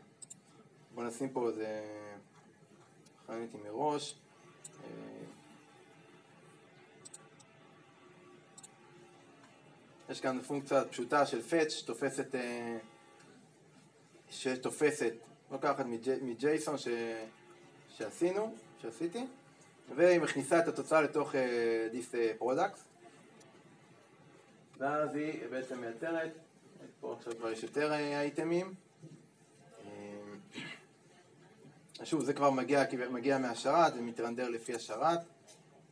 בואו 0.95 1.07
נשים 1.07 1.29
פה 1.29 1.49
איזה... 1.49 1.81
חניתי 3.27 3.57
מראש. 3.65 4.15
אה, 4.85 4.89
יש 10.11 10.21
כאן 10.21 10.43
פונקציה 10.43 10.85
פשוטה 10.85 11.27
של 11.27 11.41
fetch 11.51 11.71
שתופסת, 11.71 12.35
אה, 12.35 12.79
שתופסת, 14.31 15.13
לוקחת 15.51 15.85
מג'ייסון 16.23 16.79
ש... 16.79 16.89
שעשינו, 17.97 18.55
שעשיתי, 18.83 19.27
והיא 19.97 20.21
מכניסה 20.21 20.59
את 20.59 20.69
התוצאה 20.69 21.01
לתוך 21.01 21.35
this 21.93 22.41
products, 22.41 22.81
ואז 24.79 25.15
היא 25.15 25.47
בעצם 25.51 25.81
מייצרת 25.81 26.31
פה 27.01 27.17
עכשיו 27.19 27.37
כבר 27.39 27.51
יש 27.51 27.63
יותר 27.63 27.93
אה, 27.93 28.21
אייטמים. 28.21 28.75
שוב, 32.03 32.25
זה 32.25 32.33
כבר 32.33 32.51
מגיע, 32.51 32.85
מגיע 33.11 33.39
מהשרת, 33.39 33.95
זה 33.95 34.01
מתרנדר 34.01 34.49
לפי 34.49 34.75
השרת. 34.75 35.19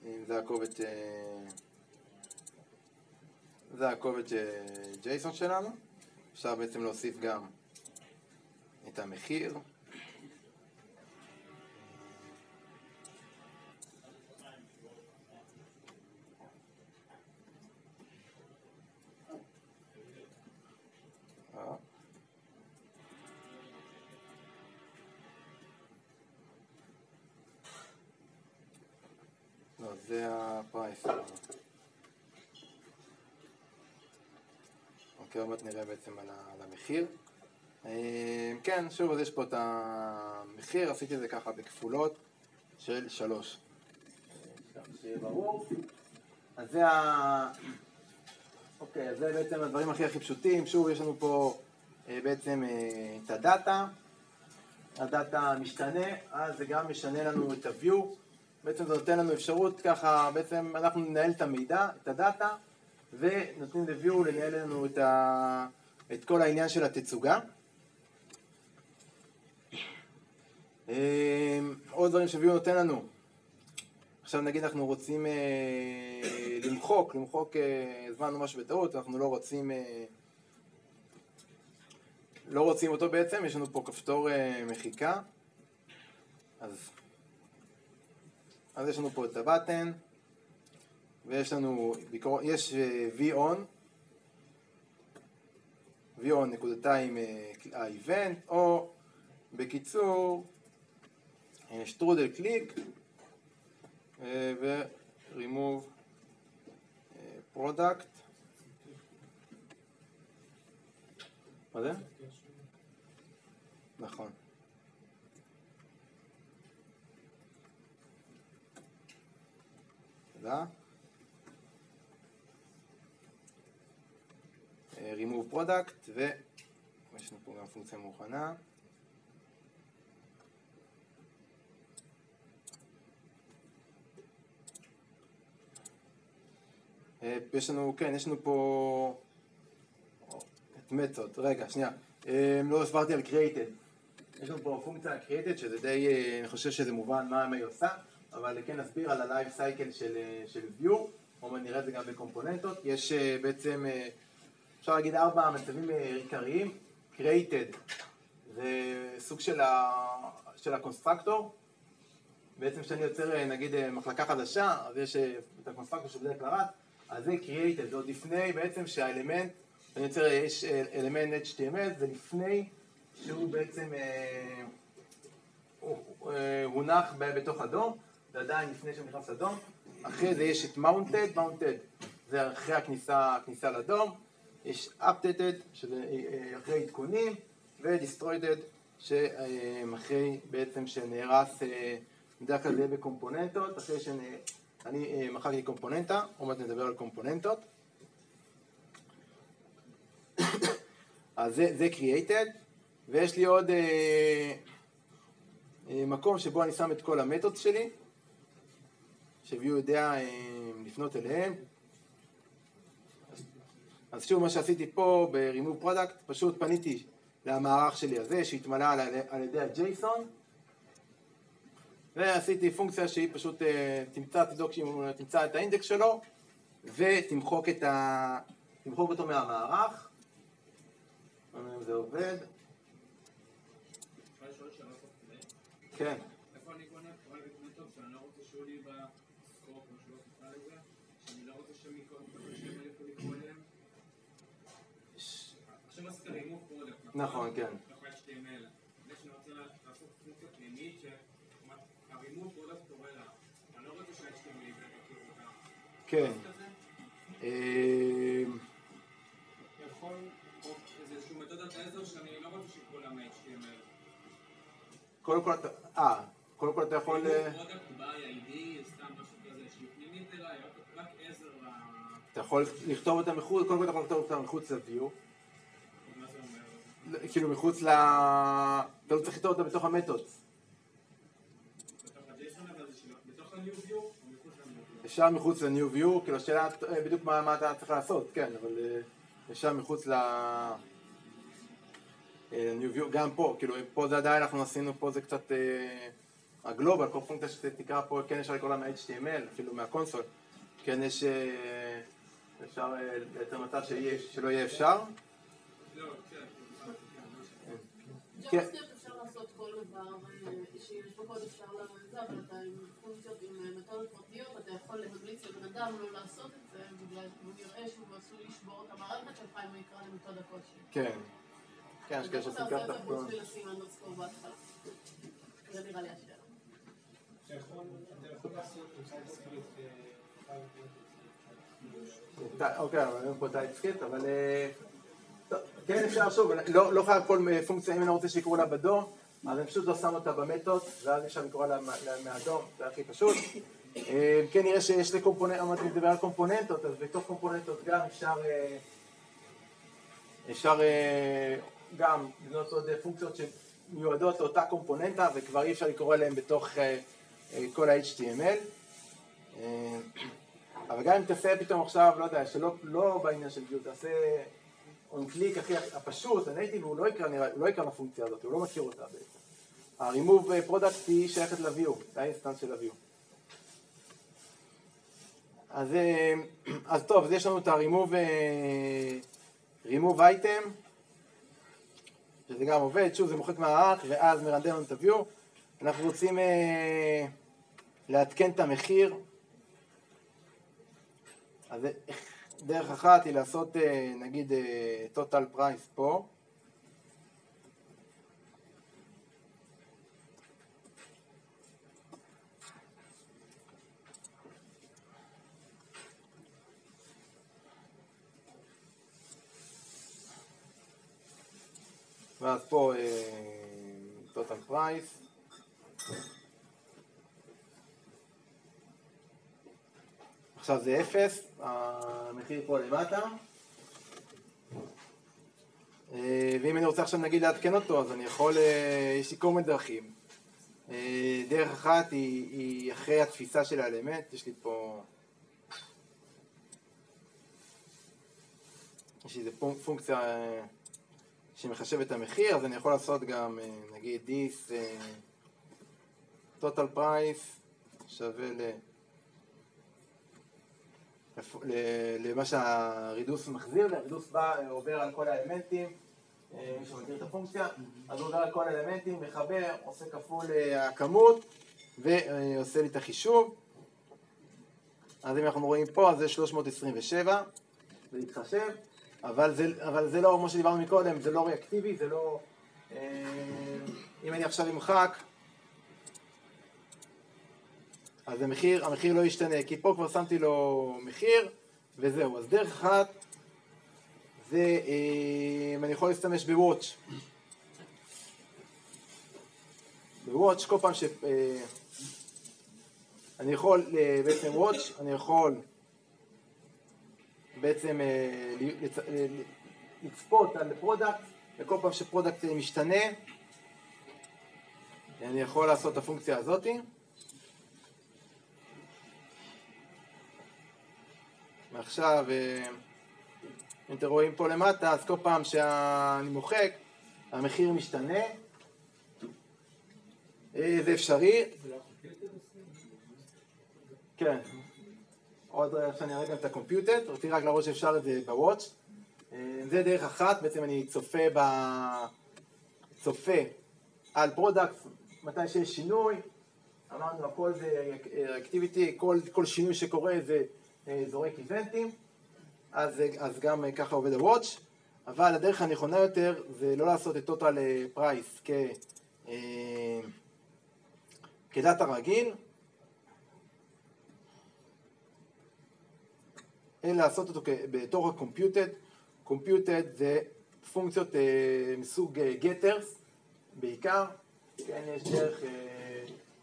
אה, 0.07 0.15
זה 0.27 0.39
הקובץ, 0.39 0.81
זה 3.79 3.89
הקובץ 3.89 4.27
ג'ייסון 5.03 5.33
שלנו. 5.33 5.69
אפשר 6.35 6.55
בעצם 6.55 6.83
להוסיף 6.83 7.21
גם 7.21 7.47
את 8.89 8.99
המחיר. 8.99 9.59
זה 30.13 30.27
הפרייס. 30.31 31.05
אוקיי, 35.19 35.41
עוד 35.41 35.61
נראה 35.65 35.85
בעצם 35.85 36.13
על 36.19 36.63
המחיר. 36.63 37.07
אה, 37.85 38.53
כן, 38.63 38.91
שוב, 38.91 39.13
אז 39.13 39.19
יש 39.19 39.31
פה 39.31 39.43
את 39.43 39.55
המחיר, 39.57 40.91
עשיתי 40.91 41.15
את 41.15 41.21
זה 41.21 41.29
ככה 41.29 41.53
בכפולות 41.53 42.15
של 42.79 43.09
שלוש. 43.09 43.59
אז 46.57 46.71
זה 46.71 46.87
ה... 46.87 47.53
אוקיי, 48.81 49.15
זה 49.15 49.33
בעצם 49.33 49.61
הדברים 49.63 49.91
הכי 49.91 50.05
הכי 50.05 50.21
פשוטים. 50.21 50.67
שוב, 50.67 50.91
יש 50.91 51.01
לנו 51.01 51.17
פה 51.19 51.59
אה, 52.09 52.19
בעצם 52.25 52.63
אה, 52.65 53.17
את 53.25 53.31
הדאטה. 53.31 53.87
הדאטה 54.99 55.55
משתנה, 55.61 56.07
אז 56.33 56.59
זה 56.59 56.65
גם 56.65 56.91
משנה 56.91 57.23
לנו 57.25 57.53
את 57.53 57.67
ה-view. 57.67 58.22
בעצם 58.65 58.87
זה 58.87 58.95
נותן 58.95 59.19
לנו 59.19 59.33
אפשרות 59.33 59.81
ככה, 59.81 60.31
בעצם 60.35 60.77
אנחנו 60.77 61.01
ננהל 61.01 61.31
את 61.31 61.43
המידע, 61.43 61.89
את 62.03 62.09
הדאטה, 62.09 62.49
ונותנים 63.19 63.89
ל-view 63.89 64.27
לנהל 64.27 64.63
לנו 64.63 64.87
את, 64.87 64.99
ה... 64.99 65.67
את 66.13 66.25
כל 66.25 66.43
העניין 66.43 66.69
של 66.69 66.85
התצוגה. 66.85 67.41
אה, 70.89 71.61
עוד 71.91 72.11
דברים 72.11 72.29
ש-view 72.29 72.47
נותן 72.47 72.77
לנו. 72.77 73.03
עכשיו 74.33 74.41
נגיד 74.41 74.65
אנחנו 74.65 74.87
רוצים 74.87 75.27
אה, 75.27 76.21
למחוק, 76.65 77.15
למחוק, 77.15 77.57
אה, 77.57 78.07
הזמנו 78.09 78.39
משהו 78.39 78.61
בטעות, 78.61 78.97
אנחנו 78.97 79.19
לא 79.19 79.27
רוצים, 79.27 79.71
אה, 79.71 80.05
לא 82.49 82.63
רוצים 82.63 82.91
אותו 82.91 83.09
בעצם, 83.09 83.45
יש 83.45 83.57
לנו 83.57 83.67
פה 83.73 83.83
כפתור 83.87 84.29
מחיקה, 84.67 85.21
אז, 86.61 86.71
אז 88.77 88.89
יש 88.89 88.99
לנו 88.99 89.11
פה 89.11 89.25
את 89.25 89.37
הבטן, 89.37 89.93
ויש 91.27 91.53
לנו, 91.53 91.95
ביקור, 92.11 92.43
יש 92.43 92.75
אה, 92.75 93.09
v-on, 93.19 93.57
v-on 96.23 96.47
נקודתיים 96.47 97.19
אה, 97.19 97.53
ה-event, 97.73 98.49
או 98.49 98.91
בקיצור, 99.57 100.47
אה, 101.71 101.87
שטרודל 101.87 102.29
קליק, 102.29 102.75
ו-remove 104.61 105.83
product. 107.57 108.05
מה 111.75 111.83
זה? 111.83 111.93
נכון. 113.99 114.42
תודה. 120.53 120.65
remove 124.97 125.55
product, 125.55 126.11
ויש 126.15 127.33
לנו 127.33 127.41
פה 127.45 127.55
גם 127.61 127.67
פונקציה 127.67 127.99
מוכנה. 127.99 128.55
אה, 137.23 137.39
יש 137.53 137.71
לנו, 137.71 137.95
כן, 137.97 138.15
יש 138.15 138.27
לנו 138.27 138.43
פה 138.43 139.21
את 140.79 140.93
method, 140.93 141.31
רגע, 141.37 141.71
שנייה, 141.71 141.91
אה, 142.29 142.61
לא 142.65 142.83
הסברתי 142.83 143.15
על 143.15 143.21
created. 143.21 143.71
יש 144.43 144.51
לנו 144.51 144.59
פה 144.63 144.83
פונקציה 144.85 145.19
created 145.29 145.57
שזה 145.57 145.79
די, 145.79 146.07
אה, 146.09 146.41
אני 146.41 146.49
חושב 146.49 146.71
שזה 146.71 146.93
מובן 146.93 147.29
מה 147.31 147.57
היא 147.57 147.65
עושה, 147.65 147.89
אבל 148.35 148.59
כן 148.67 148.77
נסביר 148.77 149.11
על 149.11 149.33
ה-life 149.33 149.59
cycle 149.59 149.93
של, 149.93 150.17
של 150.47 150.61
Vue, 150.83 150.93
או 151.43 151.57
נראה 151.57 151.79
את 151.79 151.85
זה 151.85 151.91
גם 151.91 152.03
בקומפוננטות. 152.07 152.79
יש 152.85 153.13
בעצם, 153.43 153.87
אפשר 154.81 154.95
להגיד 154.95 155.15
ארבע 155.15 155.51
מצבים 155.51 155.91
עיקריים, 155.91 156.73
created 157.19 157.77
זה 158.55 158.71
סוג 159.19 159.41
של, 159.41 159.61
ה, 159.61 159.93
של 160.57 160.75
ה 160.75 160.81
constructor, 160.81 161.55
בעצם 162.59 162.83
כשאני 162.83 163.03
יוצר 163.03 163.45
נגיד 163.45 163.91
מחלקה 163.91 164.25
חדשה, 164.25 164.77
אז 164.87 164.97
יש 164.97 165.17
את 165.17 165.69
ה 165.69 165.74
constructor 165.74 166.35
כלל 166.39 166.49
רץ, 166.49 166.69
אז 167.09 167.25
זה 167.25 167.33
created, 167.33 167.91
זה 167.91 167.97
עוד 167.97 168.09
לפני 168.09 168.53
בעצם 168.53 168.87
שהאלמנט, 168.87 169.53
אני 169.97 170.05
יוצר, 170.05 170.25
יש 170.25 170.65
אלמנט 170.65 171.43
HTML, 171.43 171.99
זה 171.99 172.07
לפני 172.07 172.69
שהוא 173.25 173.49
בעצם 173.49 173.95
אה, 173.95 174.65
אה, 176.27 176.65
הונח 176.65 177.15
בתוך 177.19 177.61
ה 177.61 177.68
DOM, 177.68 177.97
זה 178.33 178.41
עדיין 178.41 178.71
לפני 178.71 178.91
נכנס 179.09 179.29
ל 179.29 179.35
DOM, 179.35 179.59
אחרי 180.03 180.35
זה 180.35 180.43
יש 180.43 180.65
את 180.65 180.77
mounted, 180.77 181.37
mounted 181.37 182.03
זה 182.31 182.53
אחרי 182.53 182.75
הכניסה, 182.75 183.37
הכניסה 183.37 183.71
ל 183.71 183.79
DOM, 183.79 184.11
יש 184.65 184.89
updated, 185.01 185.57
שזה 185.75 186.05
אה, 186.11 186.59
אחרי 186.59 186.83
עדכונים, 186.83 187.35
ו-destroyed, 187.81 188.47
שאחרי 188.99 190.41
בעצם 190.51 190.87
שנהרס, 190.87 191.59
בדרך 192.43 192.63
כלל 192.63 192.75
זה 192.77 192.89
בקומפוננטות, 192.89 193.79
אחרי 193.79 194.01
שנהרס 194.01 194.63
אני 194.87 195.29
מחקתי 195.29 195.63
קומפוננטה, 195.63 196.23
עוד 196.39 196.49
מעט 196.49 196.59
נדבר 196.59 196.83
על 196.83 196.95
קומפוננטות. 196.95 197.59
אז 201.37 201.55
זה, 201.55 201.75
זה 201.77 201.89
created, 201.93 202.49
ויש 203.09 203.37
לי 203.37 203.45
עוד 203.45 203.71
אה, 203.71 204.55
אה, 205.91 206.05
מקום 206.07 206.39
שבו 206.39 206.63
אני 206.63 206.73
שם 206.73 206.93
את 206.93 207.03
כל 207.03 207.21
המתוד 207.21 207.57
שלי, 207.57 207.91
ש-view 209.45 209.67
יודע 209.67 210.15
אה, 210.15 210.29
לפנות 210.87 211.17
אליהם. 211.17 211.55
אז 214.13 214.27
שוב 214.27 214.43
מה 214.43 214.51
שעשיתי 214.51 214.87
פה 214.95 215.29
ב-remove 215.33 215.85
product, 215.85 216.13
פשוט 216.27 216.59
פניתי 216.59 217.03
למערך 217.47 217.97
שלי 217.97 218.19
הזה 218.19 218.45
שהתמלא 218.45 218.85
על, 218.85 219.01
על 219.29 219.43
ידי 219.43 219.61
ה-JSON, 219.61 220.21
ועשיתי 222.17 222.71
פונקציה 222.71 223.09
שהיא 223.09 223.29
פשוט 223.33 223.63
אה, 223.63 224.05
תמצא, 224.13 224.45
תבדוק 224.45 224.73
שהיא 224.73 224.85
תמצא 225.17 225.45
את 225.45 225.55
האינדקס 225.55 225.85
שלו 225.85 226.21
ותמחוק 226.85 227.69
את 227.69 227.83
ה... 227.83 228.39
תמחוק 228.85 229.11
אותו 229.11 229.27
מהמערך. 229.27 230.09
זה 231.87 231.93
עובד. 231.93 232.37
כן. 235.97 236.19
נכון, 247.15 247.51
כן. 247.57 247.67
כן. 256.07 256.33
אמ, 257.43 258.59
קודם 265.23 265.43
כל 265.43 265.55
אתה, 265.55 265.69
אה, 265.99 266.21
קודם 266.57 266.73
כל 266.75 266.83
אתה 266.83 266.97
יכול... 266.97 267.27
אה, 267.27 267.49
אתה 272.33 272.41
יכול 272.41 272.67
לכתוב 272.87 273.19
אותה 273.19 273.33
מחוץ, 273.33 273.67
קודם 273.67 273.79
כל 273.79 273.85
אתה 273.85 273.91
יכול 273.91 274.03
לכתוב 274.03 274.19
אותה 274.19 274.39
מחוץ 274.39 274.71
ל-view. 274.71 275.32
כאילו 277.33 277.49
מחוץ 277.49 277.83
ל... 277.83 277.89
אתה 277.89 279.15
לא 279.15 279.19
צריך 279.19 279.37
לכתוב 279.37 279.51
אותה 279.51 279.63
בתוך 279.63 279.85
המתוד. 279.85 280.21
ישר 285.05 285.31
מחוץ 285.31 285.63
ל-new 285.63 285.97
view, 285.97 286.25
כאילו 286.25 286.37
השאלה 286.37 286.69
אה, 286.89 287.01
בדיוק 287.05 287.25
מה, 287.25 287.55
אתה 287.55 287.75
צריך 287.75 287.91
לעשות, 287.91 288.31
כן, 288.35 288.51
אבל 288.61 288.71
אה, 288.79 289.01
ישר 289.51 289.73
מחוץ 289.73 290.07
ל... 290.07 290.13
אה, 290.13 290.75
view, 292.95 293.05
גם 293.11 293.31
פה, 293.35 293.57
כאילו 293.59 293.75
פה 293.95 294.09
זה 294.09 294.17
עדיין 294.17 294.43
אנחנו 294.43 294.63
עשינו, 294.63 294.93
פה 294.99 295.11
זה 295.11 295.21
קצת 295.21 295.53
הגלובל, 296.65 297.09
כל 297.13 297.21
פונקציה 297.27 297.49
שתקרא 297.49 298.01
פה, 298.09 298.21
כן 298.29 298.41
אפשר 298.41 298.53
לקרוא 298.53 298.71
לה 298.71 298.77
מ-HTML, 298.77 299.53
אפילו 299.55 299.75
מהקונסול, 299.75 300.23
כן 300.85 301.03
יש, 301.03 301.25
אפשר 302.65 302.95
לייצר 303.39 303.59
מצב 303.59 303.81
שלא 304.33 304.49
יהיה 304.49 304.65
אפשר. 304.65 305.01
כן. 308.51 308.59
כן. 308.61 308.67
את 308.67 308.75
לא 311.15 311.23
את 311.29 311.49
את. 320.49 320.63
כן. 320.91 321.19
כן, 322.09 322.21
יש 322.23 322.29
כאלה 322.29 322.43
שעושים 322.43 322.67
ככה. 322.71 322.85
את 322.85 322.91
זה 325.73 325.85
נראה 325.85 326.03
לי 326.03 326.09
השאלה. 326.09 326.33
אוקיי, 332.79 333.05
אבל 333.05 333.23
היום 333.23 333.39
פה 333.39 333.49
TypeScript, 333.49 334.03
אבל... 334.03 334.21
כן, 335.87 336.05
אפשר 336.05 336.31
שוב, 336.31 336.53
לא, 336.69 336.93
לא 336.93 337.03
חייב 337.03 337.23
כל 337.27 337.47
פונקציה, 337.67 337.97
אם 337.97 338.03
אני 338.03 338.11
רוצה 338.11 338.29
שיקראו 338.29 338.57
לה 338.57 338.67
ב 338.67 338.74
DOM, 338.74 339.05
אז 339.47 339.59
אני 339.59 339.67
פשוט 339.67 339.87
לא 339.87 339.95
שם 339.95 340.15
אותה 340.15 340.33
ב 340.33 340.39
method, 340.39 340.83
ואז 341.05 341.25
אפשר 341.25 341.45
לקרוא 341.45 341.67
לה 341.67 341.79
מה 342.25 342.37
DOM, 342.37 342.63
זה 342.79 342.87
הכי 342.87 343.05
פשוט. 343.05 343.37
אה, 343.97 344.45
כן 344.53 344.63
נראה 344.63 344.81
שיש 344.81 345.15
ל 345.15 345.19
component, 345.19 345.61
אמרתי 345.61 345.85
לדבר 345.85 346.09
על 346.09 346.17
קומפוננטות, 346.17 346.85
אז 346.85 346.93
בתוך 347.01 347.25
קומפוננטות 347.27 347.85
גם 347.85 348.01
אפשר, 348.01 348.35
אה, 348.45 348.77
אפשר 350.51 350.81
אה, 350.81 351.57
גם 351.97 352.27
לבנות 352.47 352.73
עוד 352.73 352.85
פונקציות 353.03 353.37
שמיועדות 353.37 354.41
לאותה 354.41 354.63
קומפוננטה, 354.63 355.29
וכבר 355.35 355.63
אי 355.63 355.73
אפשר 355.73 355.89
לקרוא 355.89 356.15
אליהן 356.15 356.35
בתוך 356.35 356.69
כל 357.73 357.91
ה-HTML. 357.91 358.59
אבל 360.89 361.03
גם 361.03 361.17
אם 361.17 361.25
תעשה 361.25 361.57
פתאום 361.57 361.83
עכשיו, 361.83 362.13
לא 362.19 362.25
יודע, 362.25 362.47
שלא 362.47 362.75
לא 362.83 363.21
בעניין 363.23 363.51
של 363.51 363.61
גיוט, 363.69 363.85
תעשה 363.85 364.09
on 365.13 365.27
click 365.27 365.59
הכי 365.59 365.77
הפשוט, 365.77 366.49
ה 366.49 366.53
native, 366.53 366.85
הוא 366.85 366.97
לא 366.97 367.09
יקרא, 367.09 367.29
לא 367.57 367.69
יקרא 367.69 367.85
לפונקציה 367.85 368.27
הזאת, 368.27 368.45
הוא 368.45 368.53
לא 368.53 368.59
מכיר 368.59 368.83
אותה 368.83 369.03
בעצם. 369.03 369.39
ה-remove 369.99 370.71
product 370.71 371.09
היא 371.09 371.29
שייכת 371.29 371.61
ל- 371.61 371.71
Vue, 371.71 371.91
ה 372.17 372.21
instance 372.21 372.61
של 372.61 372.73
ה- 372.73 372.80
Vue. 372.80 372.95
אז, 375.71 375.95
אה, 375.95 376.35
אז 376.87 377.05
טוב, 377.05 377.25
אז 377.25 377.33
יש 377.33 377.47
לנו 377.47 377.59
את 377.59 377.69
ה-remove 377.69 378.15
אה, 378.15 379.19
remove 379.87 380.19
item, 380.19 380.69
שזה 382.49 382.65
גם 382.65 382.81
עובד, 382.81 383.15
שוב 383.15 383.29
זה 383.29 383.37
מוחק 383.37 383.59
מהאח 383.59 384.03
ואז 384.09 384.43
מרנדר 384.43 384.75
לנו 384.75 384.83
את 384.83 384.93
ה-view. 384.93 385.25
אנחנו 385.83 386.05
רוצים 386.05 386.39
אה, 386.39 387.27
לעדכן 388.09 388.51
את 388.51 388.61
המחיר, 388.61 389.15
אז 391.71 391.87
דרך 392.67 392.91
אחת 392.91 393.25
היא 393.25 393.35
לעשות 393.35 393.77
אה, 393.77 394.13
נגיד 394.21 394.53
אה, 394.53 395.07
total 395.17 395.57
price 395.57 395.89
פה. 395.95 396.25
ואז 412.41 412.61
פה 412.69 412.93
אה, 412.97 413.23
total 414.35 414.73
price. 414.73 415.23
עכשיו 420.57 420.81
זה 420.81 421.01
אפס, 421.01 421.47
המחיר 422.43 422.63
פה 422.67 422.79
למטה. 422.79 423.21
אה, 426.13 426.57
ואם 426.63 426.77
אני 426.77 426.87
רוצה 426.87 427.03
עכשיו 427.03 427.21
נגיד 427.21 427.43
לעדכן 427.43 427.75
אותו, 427.75 428.01
אז 428.01 428.13
אני 428.13 428.25
יכול, 428.25 428.59
אה, 428.59 429.17
יש 429.21 429.31
לי 429.31 429.37
כל 429.39 429.49
מיני 429.49 429.67
דרכים. 429.67 430.11
אה, 430.91 431.43
דרך 431.49 431.71
אחת 431.71 432.13
היא, 432.13 432.51
היא 432.51 432.93
אחרי 432.93 433.21
התפיסה 433.21 433.65
של 433.65 433.81
האלמנט, 433.81 434.33
יש 434.33 434.47
לי 434.47 434.53
פה... 434.63 435.03
יש 439.25 439.37
לי 439.37 439.41
איזה 439.41 439.51
פונקציה 439.85 440.21
שמחשבת 441.57 442.07
את 442.07 442.13
המחיר, 442.13 442.57
אז 442.57 442.65
אני 442.65 442.77
יכול 442.77 442.93
לעשות 442.93 443.25
גם 443.25 443.59
נגיד 443.95 444.21
this 444.27 444.73
total 446.63 446.97
price 446.97 447.43
שווה 448.09 448.47
ל... 448.47 448.71
למה 452.19 452.45
שהרידוס 452.45 453.49
מחזיר, 453.49 453.97
הרידוס 453.97 454.29
בא, 454.29 454.55
עובר 454.71 455.01
על 455.01 455.13
כל 455.13 455.29
האלמנטים, 455.29 455.93
אה, 456.55 456.77
מי 456.81 456.87
שמכיר 456.87 457.17
את 457.17 457.23
הפונקציה, 457.23 457.69
אז 458.09 458.21
הוא 458.21 458.29
עובר 458.29 458.39
על 458.39 458.51
כל 458.51 458.69
האלמנטים, 458.69 459.21
מחבר, 459.21 459.75
עושה 459.85 460.05
כפול 460.13 460.47
אה, 460.51 460.89
הכמות 460.89 461.45
ועושה 461.99 462.83
לי 462.83 462.89
את 462.89 462.97
החישוב. 462.97 463.55
אז 465.23 465.39
אם 465.39 465.45
אנחנו 465.45 465.67
רואים 465.67 465.87
פה, 465.95 466.11
אז 466.11 466.19
זה 466.19 466.29
327, 466.29 467.43
זה 468.13 468.19
יתחשב, 468.19 468.69
אבל 469.25 469.55
זה, 469.55 469.67
אבל 469.81 470.09
זה 470.11 470.21
לא, 470.21 470.37
כמו 470.39 470.49
שדיברנו 470.49 470.83
מקודם, 470.83 471.21
זה 471.21 471.31
לא 471.31 471.47
ריאקטיבי, 471.47 471.97
זה 471.97 472.09
לא... 472.09 472.39
אה, 472.97 473.25
אם 474.25 474.35
אני 474.35 474.45
עכשיו 474.45 474.69
אמחק, 474.69 475.17
אז 478.27 478.43
המחיר, 478.43 478.87
המחיר 478.87 479.15
לא 479.15 479.25
ישתנה, 479.25 479.63
כי 479.63 479.77
פה 479.77 479.93
כבר 479.97 480.09
שמתי 480.09 480.39
לו 480.39 480.97
מחיר, 481.03 481.49
וזהו. 481.99 482.39
אז 482.39 482.49
דרך 482.49 482.69
אחת, 482.69 483.09
זה, 484.51 484.81
אה, 484.87 485.77
אני 485.85 485.93
יכול 485.93 486.09
להשתמש 486.09 486.45
בוואץ'. 486.45 486.95
ב 490.25 490.30
watch, 490.30 490.65
כל 490.65 490.79
פעם 490.81 490.95
ש... 490.95 491.05
אה, 491.05 491.63
אני 493.41 493.53
יכול 493.53 493.87
אה, 493.99 494.21
בעצם 494.25 494.55
watch, 494.55 494.93
אני 495.01 495.13
יכול 495.13 495.55
בעצם 497.61 498.01
לצפות 500.03 500.57
על 500.57 500.75
product, 500.81 501.21
וכל 501.59 501.79
פעם 501.83 501.93
ש 501.93 502.04
product 502.04 502.45
משתנה, 502.45 503.03
אני 505.23 505.41
יכול 505.41 505.67
לעשות 505.67 505.93
את 505.93 505.99
הפונקציה 505.99 506.37
הזאתי. 506.37 506.79
ועכשיו, 511.73 512.27
אה, 512.31 512.67
אם 513.91 513.97
אתם 513.97 514.07
רואים 514.07 514.35
פה 514.35 514.49
למטה, 514.49 514.93
אז 514.93 515.05
כל 515.05 515.17
פעם 515.23 515.45
שאני 515.45 516.29
מוחק, 516.29 516.73
המחיר 517.33 517.73
משתנה. 517.73 518.21
אה, 520.57 520.79
זה 520.85 520.95
אפשרי. 520.95 521.45
כן. 524.17 524.39
עוד 525.49 525.75
רגע 525.75 525.93
שאני 525.99 526.15
אראה 526.15 526.27
גם 526.27 526.35
את 526.35 526.45
ה 526.45 526.50
computed, 526.50 527.01
רציתי 527.09 527.31
רק 527.31 527.45
להראות 527.45 527.65
שאפשר 527.65 527.97
את 527.97 528.05
זה 528.05 528.21
ב 528.27 528.33
watch. 528.33 528.71
אה, 529.33 529.39
זה 529.71 529.83
דרך 529.83 530.03
אחת, 530.03 530.43
בעצם 530.43 530.65
אני 530.65 530.87
צופה 530.87 531.31
ב... 531.35 531.41
צופה 533.03 533.39
על 534.15 534.31
product, 534.31 534.75
מתי 535.23 535.49
שיש 535.49 535.77
שינוי, 535.77 536.17
אמרנו 536.95 537.27
הכל 537.27 537.53
reactivity, 537.53 538.95
כל, 538.97 539.19
כל 539.33 539.47
שינוי 539.47 539.75
שקורה 539.75 540.15
זה 540.27 540.43
זורק 540.87 541.33
events, 541.39 541.91
אז, 542.73 543.03
אז 543.19 543.39
גם 543.39 543.65
אה, 543.65 543.73
ככה 543.73 543.97
עובד 543.97 544.13
הוואץ', 544.13 544.57
אבל 545.07 545.35
הדרך 545.35 545.63
הנכונה 545.63 545.99
יותר 545.99 546.43
זה 546.51 546.77
לא 546.77 546.87
לעשות 546.87 547.17
את 547.17 547.29
total 547.31 547.59
אה, 547.59 547.85
price 547.97 548.41
כ, 548.45 548.51
כדאטה 551.51 551.85
רגיל, 551.85 552.35
אלא 556.85 556.95
לעשות 556.95 557.29
אותו 557.29 557.43
בתור 557.71 558.09
ה-computed, 558.09 558.71
computed 559.29 559.97
זה 559.97 560.21
פונקציות 560.73 561.09
מסוג 561.79 562.19
getters 562.41 562.85
בעיקר, 563.61 564.05
כן, 564.67 564.83
יש 564.97 565.03
דרך 565.03 565.41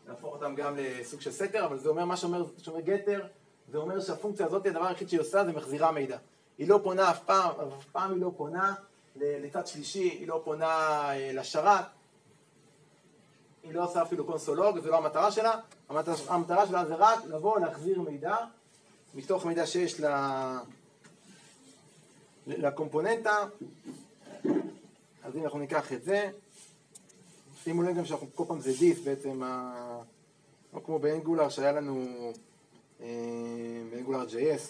להפוך 0.07 0.33
אותם 0.33 0.55
גם 0.55 0.77
לסוג 0.77 1.21
של 1.21 1.31
סטר, 1.31 1.65
אבל 1.65 1.77
זה 1.77 1.89
אומר 1.89 2.05
מה 2.05 2.17
שאומר, 2.17 2.45
שאומר 2.57 2.79
getter 2.79 3.38
זה 3.71 3.77
אומר 3.77 4.01
שהפונקציה 4.01 4.45
הזאת, 4.45 4.65
הדבר 4.65 4.85
היחיד 4.85 5.09
שהיא 5.09 5.19
עושה 5.19 5.45
זה 5.45 5.51
מחזירה 5.51 5.91
מידע. 5.91 6.17
היא 6.57 6.67
לא 6.67 6.79
פונה 6.83 7.11
אף 7.11 7.23
פעם, 7.23 7.49
אף 7.49 7.85
פעם 7.91 8.13
היא 8.13 8.21
לא 8.21 8.31
פונה 8.37 8.73
לצד 9.15 9.67
שלישי, 9.67 10.09
היא 10.09 10.27
לא 10.27 10.41
פונה 10.43 10.67
אה, 11.09 11.31
לשרת, 11.33 11.85
היא 13.63 13.73
לא 13.73 13.83
עושה 13.83 14.01
אפילו 14.01 14.25
קונסולוג, 14.25 14.79
זו 14.79 14.89
לא 14.89 14.97
המטרה 14.97 15.31
שלה, 15.31 15.59
המטרה, 16.29 16.67
שלה 16.67 16.85
זה 16.85 16.95
רק 16.95 17.25
לבוא 17.25 17.59
להחזיר 17.59 18.01
מידע 18.01 18.35
מתוך 19.15 19.45
מידע 19.45 19.65
שיש 19.65 19.99
ל... 19.99 20.05
לקומפוננטה, 22.47 23.43
אז 25.23 25.35
אם 25.35 25.43
אנחנו 25.43 25.59
ניקח 25.59 25.93
את 25.93 26.03
זה, 26.03 26.29
שימו 27.63 27.83
לב 27.83 27.97
גם 27.97 28.05
שאנחנו 28.05 28.27
כל 28.35 28.43
פעם 28.47 28.59
זה 28.59 28.71
דיף 28.79 29.03
בעצם, 29.03 29.41
לא 30.73 30.79
כמו 30.85 30.99
באנגולר 30.99 31.49
שהיה 31.49 31.71
לנו 31.71 32.05
באנגולר 33.91 34.25
JS, 34.27 34.61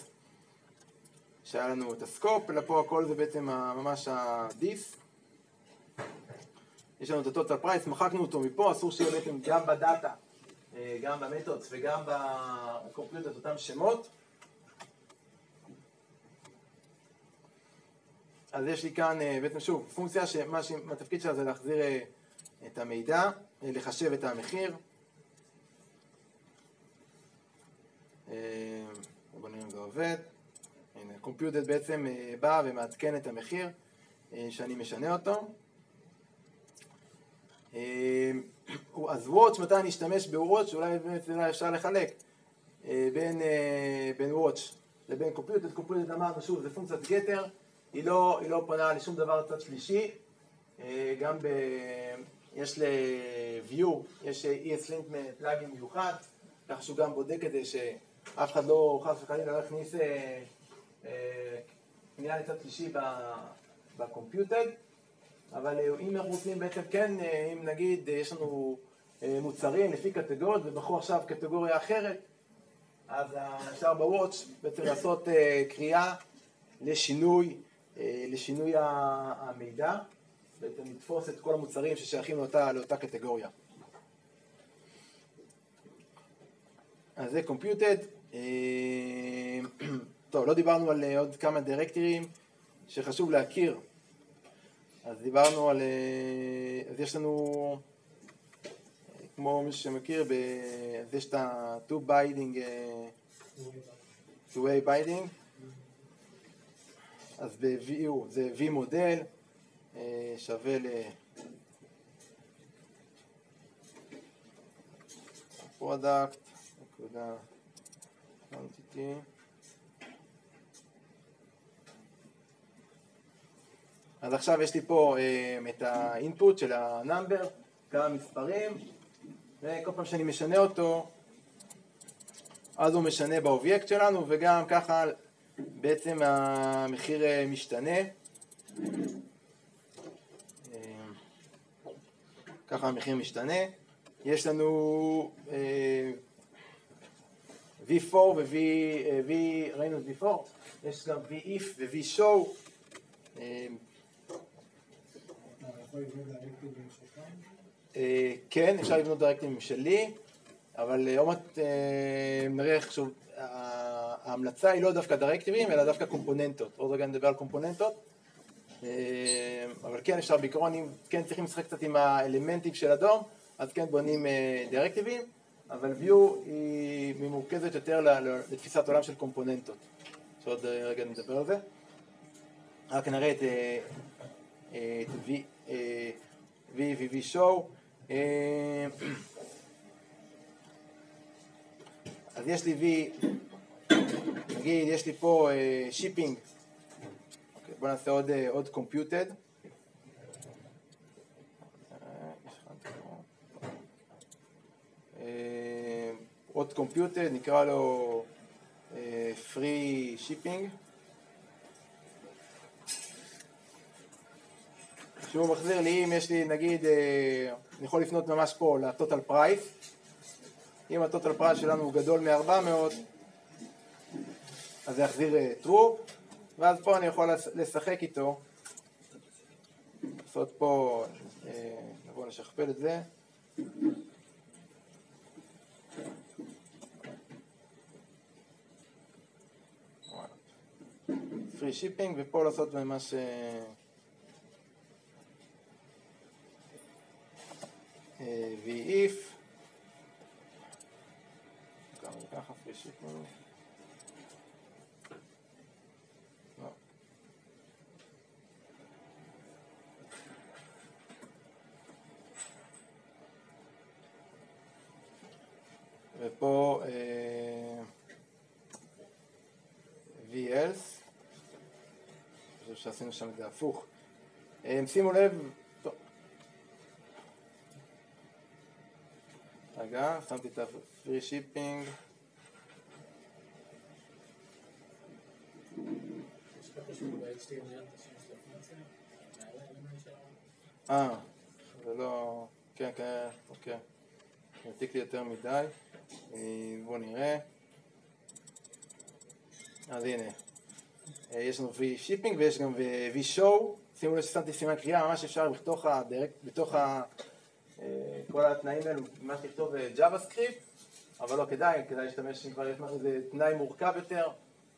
שהיה 1.44 1.68
לנו 1.68 1.92
את 1.92 2.02
הסקופ, 2.02 2.50
אלא 2.50 2.60
פה 2.66 2.80
הכל 2.80 3.04
זה 3.04 3.14
בעצם 3.14 3.44
ממש 3.76 4.08
הדיס. 4.08 4.96
יש 7.00 7.10
לנו 7.10 7.20
את 7.20 7.36
ה-total 7.36 7.64
price, 7.64 7.88
מחקנו 7.88 8.20
אותו 8.20 8.40
מפה, 8.40 8.72
אסור 8.72 8.92
שיהיה 8.92 9.10
בעצם 9.10 9.38
גם 9.42 9.66
בדאטה, 9.66 10.12
אה, 10.76 10.98
גם 11.02 11.20
במתודס 11.20 11.68
וגם 11.70 12.02
בקומפיוטר 12.06 13.30
את 13.30 13.36
אותם 13.36 13.58
שמות. 13.58 14.08
אז 18.52 18.66
יש 18.66 18.84
לי 18.84 18.92
כאן 18.92 19.20
אה, 19.20 19.38
בעצם 19.42 19.60
שוב 19.60 19.88
פונקציה 19.94 20.26
שמה 20.26 20.62
שהתפקיד 20.62 21.20
שלה 21.20 21.34
זה 21.34 21.44
להחזיר 21.44 21.80
אה, 21.80 22.00
את 22.66 22.78
המידע, 22.78 23.30
לחשב 23.62 24.12
את 24.12 24.24
המחיר. 24.24 24.74
בוא 29.40 29.48
נראה 29.48 29.64
אם 29.64 29.70
זה 29.70 29.78
עובד. 29.78 30.16
הנה, 30.94 31.12
קומפיוטד 31.20 31.66
בעצם 31.66 32.06
אה, 32.06 32.34
בא 32.40 32.62
ומעדכן 32.64 33.16
את 33.16 33.26
המחיר. 33.26 33.68
אה, 34.32 34.46
שאני 34.50 34.74
משנה 34.74 35.12
אותו. 35.12 35.48
אה, 37.74 38.30
אז 39.08 39.28
וואץ', 39.28 39.58
מתי 39.58 39.74
אני 39.74 39.88
אשתמש 39.88 40.26
בוואץ', 40.26 40.74
אולי 40.74 40.98
באמת 40.98 41.28
אפשר 41.50 41.70
לחלק 41.70 42.12
בין, 42.84 43.42
בין 44.18 44.32
וואץ' 44.32 44.74
לבין 45.08 45.32
קומפיוטד. 45.32 45.72
קומפיוטד 45.72 46.10
אמרנו 46.10 46.42
שוב, 46.42 46.62
זה 46.62 46.74
פונקציית 46.74 47.10
גתר, 47.10 47.44
היא 47.92 48.04
לא, 48.04 48.38
היא 48.40 48.50
לא 48.50 48.64
פונה 48.66 48.92
לשום 48.92 49.16
דבר 49.16 49.42
צד 49.48 49.60
שלישי. 49.60 50.10
גם 51.20 51.38
ב... 51.42 51.46
יש 52.56 52.78
ל-view, 52.78 53.88
יש 54.24 54.46
ESLint 54.46 55.14
פלאגין 55.38 55.70
מיוחד, 55.70 56.12
ככה 56.68 56.82
שהוא 56.82 56.96
גם 56.96 57.12
בודק 57.12 57.44
את 57.46 57.52
זה 57.52 57.64
שאף 58.34 58.52
אחד 58.52 58.64
לא, 58.64 59.00
חס 59.04 59.22
וחלילה, 59.22 59.52
לא 59.52 59.58
יכניס 59.58 59.94
פנייה 62.16 62.38
לצד 62.38 62.54
שלישי 62.62 62.92
בקומפיוטד, 63.98 64.66
אבל 65.52 65.78
אה, 65.78 66.00
אם 66.00 66.16
אנחנו 66.16 66.30
רוצים 66.30 66.58
בעצם 66.58 66.80
כן, 66.90 67.20
אה, 67.20 67.52
אם 67.52 67.64
נגיד 67.64 68.08
אה, 68.08 68.14
יש 68.14 68.32
לנו 68.32 68.78
מוצרים 69.22 69.92
לפי 69.92 70.12
קטגוריות 70.12 70.62
ובחרו 70.64 70.96
עכשיו 70.96 71.20
קטגוריה 71.26 71.76
אחרת, 71.76 72.18
אז 73.08 73.26
אפשר 73.72 73.94
בוואץ' 73.94 74.44
בעצם 74.62 74.82
לעשות 74.82 75.28
קריאה 75.68 76.14
לשינוי, 76.80 77.56
לשינוי 78.28 78.72
המידע, 78.76 79.96
בעצם 80.60 80.82
לתפוס 80.84 81.28
את 81.28 81.40
כל 81.40 81.54
המוצרים 81.54 81.96
ששייכים 81.96 82.36
לאותה, 82.36 82.72
לאותה 82.72 82.96
קטגוריה. 82.96 83.48
אז 87.20 87.30
זה 87.30 87.42
קומפיוטד. 87.42 87.96
טוב, 90.30 90.46
לא 90.46 90.54
דיברנו 90.54 90.90
על 90.90 91.04
עוד 91.04 91.36
כמה 91.36 91.60
דירקטורים. 91.60 92.28
שחשוב 92.88 93.30
להכיר. 93.30 93.80
אז 95.04 95.16
דיברנו 95.22 95.70
על... 95.70 95.80
אה, 95.80 96.82
אז 96.90 97.00
יש 97.00 97.16
לנו, 97.16 97.80
כמו 99.36 99.62
מי 99.62 99.72
שמכיר, 99.72 100.22
אז 100.22 101.14
יש 101.14 101.24
את 101.24 101.34
ה-two 101.34 102.08
binding, 102.08 102.56
אה, 102.56 103.08
two 104.54 104.58
way 104.58 104.86
binding, 104.86 105.26
אז 107.38 107.56
ב-Vue 107.60 108.28
זה 108.28 108.50
v-model, 108.58 109.18
אה, 109.96 110.34
שווה 110.38 110.78
ל... 110.78 110.86
product, 115.80 116.49
נקודה, 117.00 117.34
quantity 118.52 118.98
אז 124.22 124.32
עכשיו 124.32 124.62
יש 124.62 124.74
לי 124.74 124.80
פה 124.80 125.16
אה, 125.18 125.58
את 125.70 125.82
ה 125.82 125.95
input 125.95 126.58
של 126.58 126.72
ה 126.72 126.81
number, 126.81 127.48
כמה 127.90 128.08
מספרים, 128.08 128.78
וכל 129.62 129.92
פעם 129.96 130.04
שאני 130.04 130.22
משנה 130.22 130.58
אותו, 130.58 131.10
אז 132.76 132.94
הוא 132.94 133.02
משנה 133.02 133.40
באובייקט 133.40 133.88
שלנו, 133.88 134.24
וגם 134.28 134.66
ככה 134.68 135.04
בעצם 135.58 136.22
המחיר 136.22 137.24
אה, 137.24 137.46
משתנה. 137.48 137.98
אה, 140.72 141.00
ככה 142.68 142.88
המחיר 142.88 143.16
משתנה. 143.16 143.58
יש 144.24 144.46
לנו 144.46 145.30
V4 147.90 148.14
ו-V, 148.14 149.32
ראינו 149.74 149.98
את 149.98 150.02
V4, 150.22 150.26
יש 150.84 151.08
גם 151.08 151.18
V-if 151.30 151.62
ו-V-show. 151.78 152.48
אה, 157.96 158.32
כן, 158.50 158.76
אפשר 158.80 158.98
לבנות 158.98 159.18
דירקטיבים 159.18 159.60
שלי, 159.60 160.10
אבל 160.78 161.08
אה, 161.08 161.18
עוד 161.18 161.28
מעט 161.28 161.58
אה, 161.58 162.48
נראה 162.50 162.74
איך 162.74 162.92
שוב, 162.92 163.10
ההמלצה 163.36 164.70
היא 164.70 164.82
לא 164.82 164.92
דווקא 164.92 165.16
דירקטיבים, 165.16 165.70
אלא 165.70 165.84
דווקא 165.84 166.06
קומפוננטות. 166.06 166.72
עוד 166.76 166.92
רגע 166.92 167.06
נדבר 167.06 167.28
על 167.28 167.34
קומפוננטות. 167.34 167.94
אבל 169.84 170.00
כן, 170.04 170.18
אפשר 170.18 170.36
בעיקרון, 170.36 170.74
אם 170.74 170.86
כן 171.10 171.22
צריכים 171.22 171.44
לשחק 171.44 171.64
קצת 171.64 171.82
עם 171.82 171.96
האלמנטים 171.96 172.74
של 172.74 172.92
אדום, 172.92 173.22
אז 173.58 173.72
כן 173.72 173.86
בונים 173.90 174.26
דירקטיבים, 174.70 175.20
אבל 175.70 175.92
view 176.02 176.46
היא 176.46 177.14
ממורכזת 177.20 177.74
יותר 177.74 178.00
לתפיסת 178.50 178.88
עולם 178.88 179.02
של 179.02 179.14
קומפוננטות. 179.14 179.76
שעוד 180.44 180.66
רגע 180.66 181.04
נדבר 181.04 181.36
על 181.36 181.44
זה. 181.44 181.56
רק 182.90 183.08
נראה 183.08 183.30
את, 183.30 183.42
את 184.70 185.28
V, 185.28 185.30
VVV 186.76 187.34
show. 187.34 187.62
אה, 188.10 188.86
אז 192.36 192.48
יש 192.48 192.64
לי 192.64 192.74
V, 192.80 192.84
נגיד 194.58 194.88
יש 194.88 195.06
לי 195.06 195.12
פה 195.12 195.50
אה, 195.50 195.88
אוקיי, 197.54 197.74
בואו 197.78 197.90
נעשה 197.92 198.10
אה, 198.30 198.48
עוד 198.50 198.68
computed. 198.74 199.49
עוד 206.78 206.88
computed, 206.88 207.32
נקרא 207.32 207.64
לו 207.64 208.24
free 209.54 210.18
shipping. 210.28 210.68
שהוא 215.30 215.48
מחזיר 215.48 215.80
לי, 215.80 216.04
אם 216.04 216.12
יש 216.12 216.30
לי 216.30 216.44
נגיד, 216.44 216.86
אה, 216.86 217.52
אני 217.78 217.86
יכול 217.86 218.02
לפנות 218.02 218.28
ממש 218.28 218.54
פה 218.58 218.78
ל 218.78 218.85
total 218.85 219.20
price, 219.20 219.60
אם 220.90 221.02
ה 221.02 221.07
total 221.07 221.32
price 221.32 221.58
שלנו 221.58 221.82
הוא 221.82 221.92
גדול 221.92 222.20
מ-400, 222.20 222.94
אז 224.86 224.96
זה 224.96 225.02
יחזיר 225.02 225.36
אה, 225.36 225.52
true, 225.64 226.12
ואז 226.58 226.76
פה 226.82 226.96
אני 226.96 227.06
יכול 227.06 227.30
לשחק 227.54 228.02
איתו, 228.02 228.40
לעשות 230.26 230.50
פה, 230.58 231.04
נבוא 232.08 232.26
לשכפל 232.26 232.70
את 232.70 232.76
זה. 232.76 233.00
free 241.60 241.72
shipping 241.72 242.14
ופה 242.18 242.44
לעשות 242.44 242.74
ממש 242.74 243.14
v-if 248.64 249.32
גם 252.02 252.12
ככה 252.32 252.52
free 252.64 252.84
shipping 252.84 253.24
לא. 256.58 256.68
ופה 266.18 266.82
VLs, 270.32 271.00
אני 272.70 272.74
חושב 272.74 272.79
שעשינו 272.90 273.12
שם 273.12 273.28
את 273.28 273.36
זה 273.36 273.46
הפוך. 273.46 273.86
שימו 274.86 275.12
לב, 275.12 275.32
רגע, 279.78 280.18
שמתי 280.28 280.48
את 280.48 280.58
ה-free 280.58 281.08
shipping. 281.30 281.90
אה, 290.90 291.14
זה 291.84 291.94
לא... 291.94 292.46
כן, 292.76 292.90
כן, 292.96 293.28
אוקיי. 293.50 293.78
נעתיק 294.64 294.94
לי 294.94 295.00
יותר 295.00 295.24
מדי. 295.24 295.66
אה, 296.34 296.78
בואו 296.84 296.98
נראה. 296.98 297.38
אז 299.88 300.04
הנה. 300.04 300.49
אה, 301.34 301.40
יש 301.40 301.60
לנו 301.60 301.70
free 301.70 301.91
shipping 301.91 302.34
ויש 302.38 302.58
גם 302.58 302.74
v-show. 303.14 303.64
שימו 304.00 304.16
לב 304.16 304.22
ששמתי 304.22 304.52
סימן 304.52 304.76
קריאה, 304.76 305.08
ממש 305.08 305.24
אפשר 305.24 305.52
בתוך 306.44 306.74
ה... 306.74 307.02
אה, 307.82 307.86
כל 308.32 308.44
התנאים 308.44 308.86
האלו, 308.86 309.02
ממש 309.22 309.40
לכתוב 309.44 309.74
JavaScript, 309.96 310.58
אבל 311.20 311.36
לא 311.36 311.44
כדאי, 311.50 311.82
כדאי 311.88 312.04
להשתמש 312.04 312.46
אם 312.46 312.52
כבר 312.52 312.68
יש 312.68 312.80
משהו, 312.80 312.98
זה 312.98 313.20
תנאי 313.30 313.54
מורכב 313.54 313.92
יותר, 313.96 314.28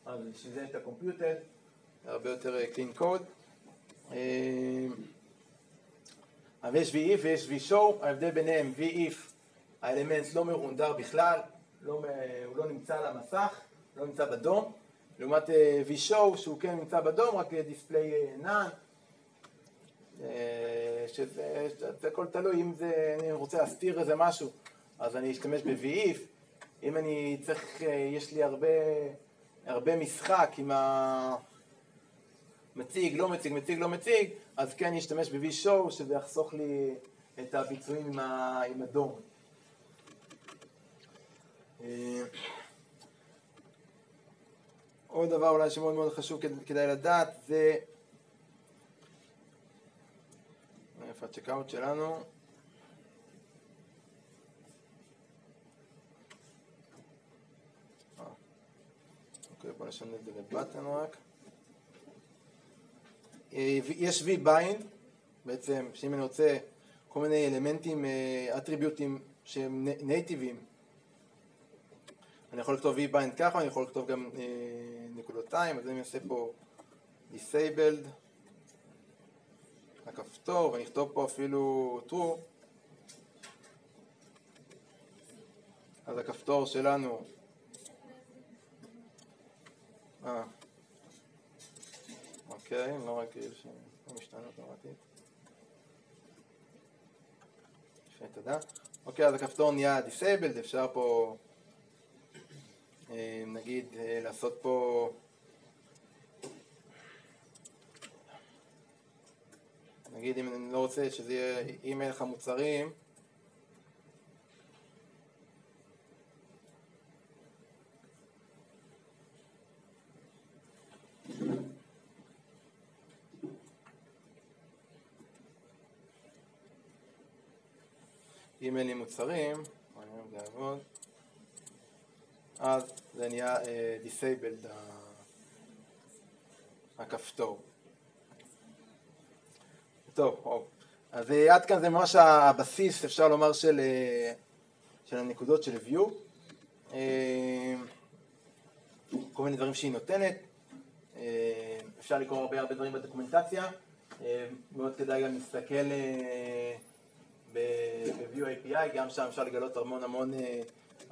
אז 0.05 0.19
בשביל 0.35 0.53
זה 0.53 0.61
יש 0.61 0.69
את 0.69 0.75
ה 0.75 0.81
computed, 0.81 1.35
הרבה 2.05 2.29
יותר 2.29 2.57
code. 2.99 3.23
אה, 4.11 4.17
אבל 6.63 6.75
יש 6.75 6.89
v-if 6.89 7.19
ויש 7.21 7.49
v-show, 7.49 8.05
ההבדל 8.05 8.31
ביניהם 8.31 8.73
v-if, 8.77 9.15
האלמנט 9.81 10.25
לא 10.35 10.45
מרונדר 10.45 10.93
בכלל, 10.93 11.39
לא, 11.81 12.01
הוא 12.45 12.57
לא 12.57 12.67
נמצא 12.67 12.97
על 12.97 13.05
המסך, 13.05 13.61
לא 13.97 14.05
נמצא 14.05 14.25
בדום, 14.25 14.71
לעומת 15.19 15.49
v-show 15.87 16.37
שהוא 16.37 16.59
כן 16.59 16.75
נמצא 16.75 16.99
בדום, 16.99 17.35
רק 17.35 17.53
דיספליי 17.53 18.13
none, 18.43 18.47
אה, 20.23 21.05
שזה 21.07 21.67
זה 22.01 22.07
הכל 22.07 22.25
תלוי, 22.25 22.61
אם 22.61 22.73
זה, 22.73 23.17
אני 23.19 23.31
רוצה 23.31 23.57
להסתיר 23.57 23.99
איזה 23.99 24.15
משהו, 24.15 24.51
אז 24.99 25.15
אני 25.15 25.31
אשתמש 25.31 25.61
ב-VIF, 25.61 26.17
אם 26.83 26.97
אני 26.97 27.37
צריך, 27.45 27.81
אה, 27.83 27.93
יש 27.93 28.33
לי 28.33 28.43
הרבה, 28.43 28.67
הרבה 29.65 29.95
משחק 29.95 30.51
עם 30.57 30.71
המציג, 32.75 33.17
לא 33.17 33.29
מציג, 33.29 33.53
מציג, 33.53 33.79
לא 33.79 33.89
מציג, 33.89 34.29
אז 34.57 34.73
כן 34.73 34.93
אשתמש 34.93 35.29
ב-V-Show, 35.29 35.91
שזה 35.91 36.13
יחסוך 36.13 36.53
לי 36.53 36.93
את 37.39 37.55
הביצועים 37.55 38.07
עם, 38.07 38.19
ה, 38.19 38.61
עם 38.61 38.81
הדום. 38.81 39.15
אה, 45.13 45.17
עוד 45.17 45.29
דבר 45.29 45.49
אולי 45.49 45.69
שמאוד 45.69 45.93
מאוד 45.93 46.13
חשוב 46.13 46.41
כדאי 46.65 46.87
לדעת 46.87 47.29
זה 47.47 47.75
איפה 51.07 51.25
הצ'קאוט 51.25 51.69
שלנו? 51.69 52.19
אה, 58.19 58.25
אוקיי, 59.55 59.71
בוא 59.77 59.87
נשנה 59.87 60.15
את 60.15 60.25
זה 60.25 60.31
לבטן 60.31 60.85
רק. 60.85 61.17
אה, 63.53 63.79
יש 63.87 64.21
v-bind, 64.21 64.83
בעצם, 65.45 65.89
שאם 65.93 66.13
אני 66.13 66.21
רוצה 66.21 66.57
כל 67.07 67.19
מיני 67.21 67.47
אלמנטים, 67.47 68.05
אטריביוטים 68.57 69.19
שהם 69.45 69.87
נייטיביים, 70.01 70.55
אני 72.53 72.61
יכול 72.61 72.75
לכתוב 72.75 72.97
v-bind 72.97 73.35
ככה, 73.37 73.59
אני 73.59 73.67
יכול 73.67 73.83
לכתוב 73.83 74.07
גם 74.07 74.29
נקודותיים, 75.15 75.79
אז 75.79 75.87
אני 75.87 75.99
אעשה 75.99 76.17
פה 76.27 76.51
disabled 77.33 78.07
הכפתור, 80.05 80.71
ואני 80.71 80.83
אכתוב 80.83 81.11
פה 81.13 81.25
אפילו 81.25 82.01
true, 82.09 82.39
אז 86.05 86.17
הכפתור 86.17 86.65
שלנו, 86.65 87.21
אה, 90.25 90.43
אוקיי, 92.49 92.97
לא 93.05 93.19
רגיל 93.19 93.53
שלא 93.61 94.15
משתנה 94.19 94.41
אוטומטית. 94.47 94.97
יפה, 98.15 98.25
תודה. 98.33 98.57
אוקיי, 99.05 99.27
אז 99.27 99.33
הכפתור 99.33 99.71
נהיה 99.71 99.99
disabled, 99.99 100.59
אפשר 100.59 100.87
פה 100.93 101.35
אה, 101.39 101.42
נגיד 103.47 103.85
אה, 103.99 104.19
לעשות 104.23 104.57
פה 104.61 105.09
נגיד 110.15 110.37
אם 110.37 110.53
אני 110.53 110.71
לא 110.71 110.77
רוצה 110.77 111.11
שזה 111.11 111.33
יהיה, 111.33 111.65
אם 111.83 112.01
אין 112.01 112.09
לך 112.09 112.21
מוצרים 112.21 112.91
אם 128.63 128.77
אין 128.77 128.87
לי 128.87 128.93
מוצרים, 128.93 129.57
אם 129.97 130.29
זה 130.29 130.35
יעבוד, 130.35 130.79
אז 132.63 132.83
זה 133.15 133.29
נהיה 133.29 133.57
uh, 133.57 133.65
disabled 134.05 134.67
הכפתור. 136.99 137.61
טוב, 140.13 140.41
או. 140.45 140.63
אז 141.11 141.31
אה, 141.31 141.55
עד 141.55 141.65
כאן 141.65 141.81
זה 141.81 141.89
ממש 141.89 142.15
הבסיס, 142.15 143.05
אפשר 143.05 143.27
לומר, 143.27 143.53
של, 143.53 143.79
אה, 143.79 144.33
של 145.05 145.17
הנקודות 145.17 145.63
של 145.63 145.77
view. 145.87 145.99
אה, 146.93 147.75
כל 149.33 149.43
מיני 149.43 149.57
דברים 149.57 149.73
שהיא 149.73 149.91
נותנת. 149.91 150.35
אפשר 151.99 152.19
לקרוא 152.19 152.39
הרבה 152.39 152.59
הרבה 152.59 152.75
דברים 152.75 152.93
בדוקומנטציה. 152.93 153.69
מאוד 154.75 154.93
כדאי 154.97 155.23
גם 155.23 155.33
להסתכל 155.33 155.83
ב-Vue 157.53 158.43
API, 158.43 158.95
גם 158.95 159.09
שם 159.09 159.25
אפשר 159.29 159.43
לגלות 159.43 159.77
המון 159.77 160.03
המון, 160.03 160.33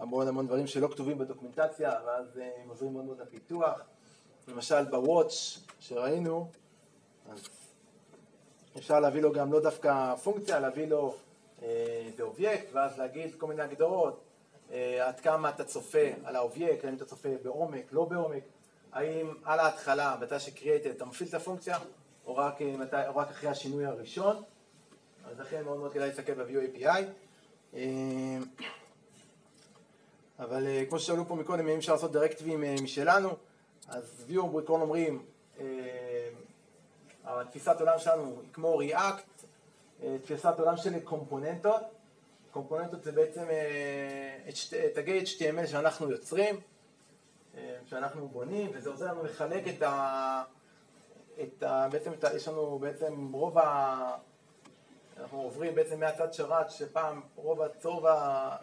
המון 0.02 0.28
המון 0.28 0.48
דברים 0.48 0.68
שלא 0.68 0.88
כתובים 0.88 1.18
בדוקומנטציה, 1.18 1.94
ואז 2.06 2.38
הם 2.38 2.70
עוזרים 2.70 2.94
מאוד 2.94 3.06
מאוד 3.06 3.22
לפיתוח. 3.22 3.82
למשל 4.48 4.84
ב-Watch 4.84 5.60
שראינו, 5.80 6.48
אז 7.32 7.50
אפשר 8.78 9.00
להביא 9.00 9.22
לו 9.22 9.32
גם 9.32 9.54
לא 9.54 9.62
דווקא 9.62 10.16
פונקציה, 10.16 10.60
להביא 10.60 10.88
לו 10.88 11.16
אה, 11.64 12.10
באובייקט, 12.18 12.66
ואז 12.74 12.98
להגיד 13.00 13.36
כל 13.38 13.48
מיני 13.48 13.62
הגדרות, 13.62 14.22
אה, 14.72 15.08
עד 15.08 15.20
כמה 15.20 15.50
אתה 15.50 15.64
צופה 15.64 16.08
על 16.24 16.36
האובייקט, 16.36 16.86
האם 16.86 16.96
אתה 16.96 17.06
צופה 17.06 17.30
בעומק, 17.44 17.94
לא 17.94 18.06
בעומק, 18.06 18.44
האם 18.94 19.34
על 19.44 19.60
ההתחלה, 19.60 20.18
מתי 20.22 20.40
שקריאטד, 20.40 20.90
אתה 20.90 21.06
מפעיל 21.06 21.30
את 21.30 21.34
הפונקציה, 21.34 21.78
או 22.26 22.36
רק, 22.36 22.62
אה, 22.62 22.78
מתי, 22.78 23.08
או 23.08 23.16
רק 23.16 23.30
אחרי 23.30 23.50
השינוי 23.50 23.86
הראשון, 23.86 24.44
אז 25.26 25.40
לכן 25.40 25.64
מאוד 25.64 25.80
מאוד 25.80 25.94
כדאי 25.94 26.08
להסתכל 26.08 26.34
ב-View 26.34 26.78
API. 26.78 27.04
אה, 27.74 28.38
אבל 30.42 30.68
אה, 30.68 30.84
כמו 30.90 31.00
ששאלו 31.00 31.28
פה 31.28 31.36
מקודם, 31.36 31.68
אם 31.68 31.78
אפשר 31.78 31.94
לעשות 31.94 32.12
דירקטיבים 32.12 32.64
אה, 32.64 32.76
משלנו, 32.84 33.30
אז 33.88 34.26
View 34.30 34.44
בעיקרון 34.44 34.82
אומרים, 34.82 35.22
התפיסת 37.26 37.76
עולם 37.80 38.00
שלנו 38.00 38.38
היא 38.42 38.54
כמו 38.54 38.82
React, 38.82 39.46
אה, 40.04 40.18
תפיסת 40.24 40.54
עולם 40.60 40.78
של 40.78 41.00
קומפוננטות. 41.00 41.82
קומפוננטות 42.52 43.04
זה 43.04 43.12
בעצם 43.12 43.44
אה, 43.50 44.52
תגי 44.96 45.22
HTML 45.22 45.68
שאנחנו 45.68 46.12
יוצרים, 46.12 46.60
אה, 47.58 47.78
שאנחנו 47.90 48.28
בונים, 48.28 48.70
וזה 48.74 48.90
עוזר 48.90 49.06
לנו 49.06 49.24
לחלק 49.24 49.68
את 49.68 49.82
ה... 49.82 50.44
את 51.42 51.64
ה... 51.64 51.88
בעצם 51.92 52.14
את 52.14 52.24
ה... 52.24 52.36
יש 52.36 52.48
לנו 52.48 52.80
בעצם 52.80 53.32
רוב 53.34 53.58
ה... 53.58 54.16
אנחנו 55.20 55.42
עוברים 55.42 55.76
בעצם 55.76 56.00
מהצד 56.00 56.34
שרת, 56.34 56.72
שפעם 56.72 57.22
רוב 57.36 57.62
הצוב 57.62 58.06
ה... 58.06 58.56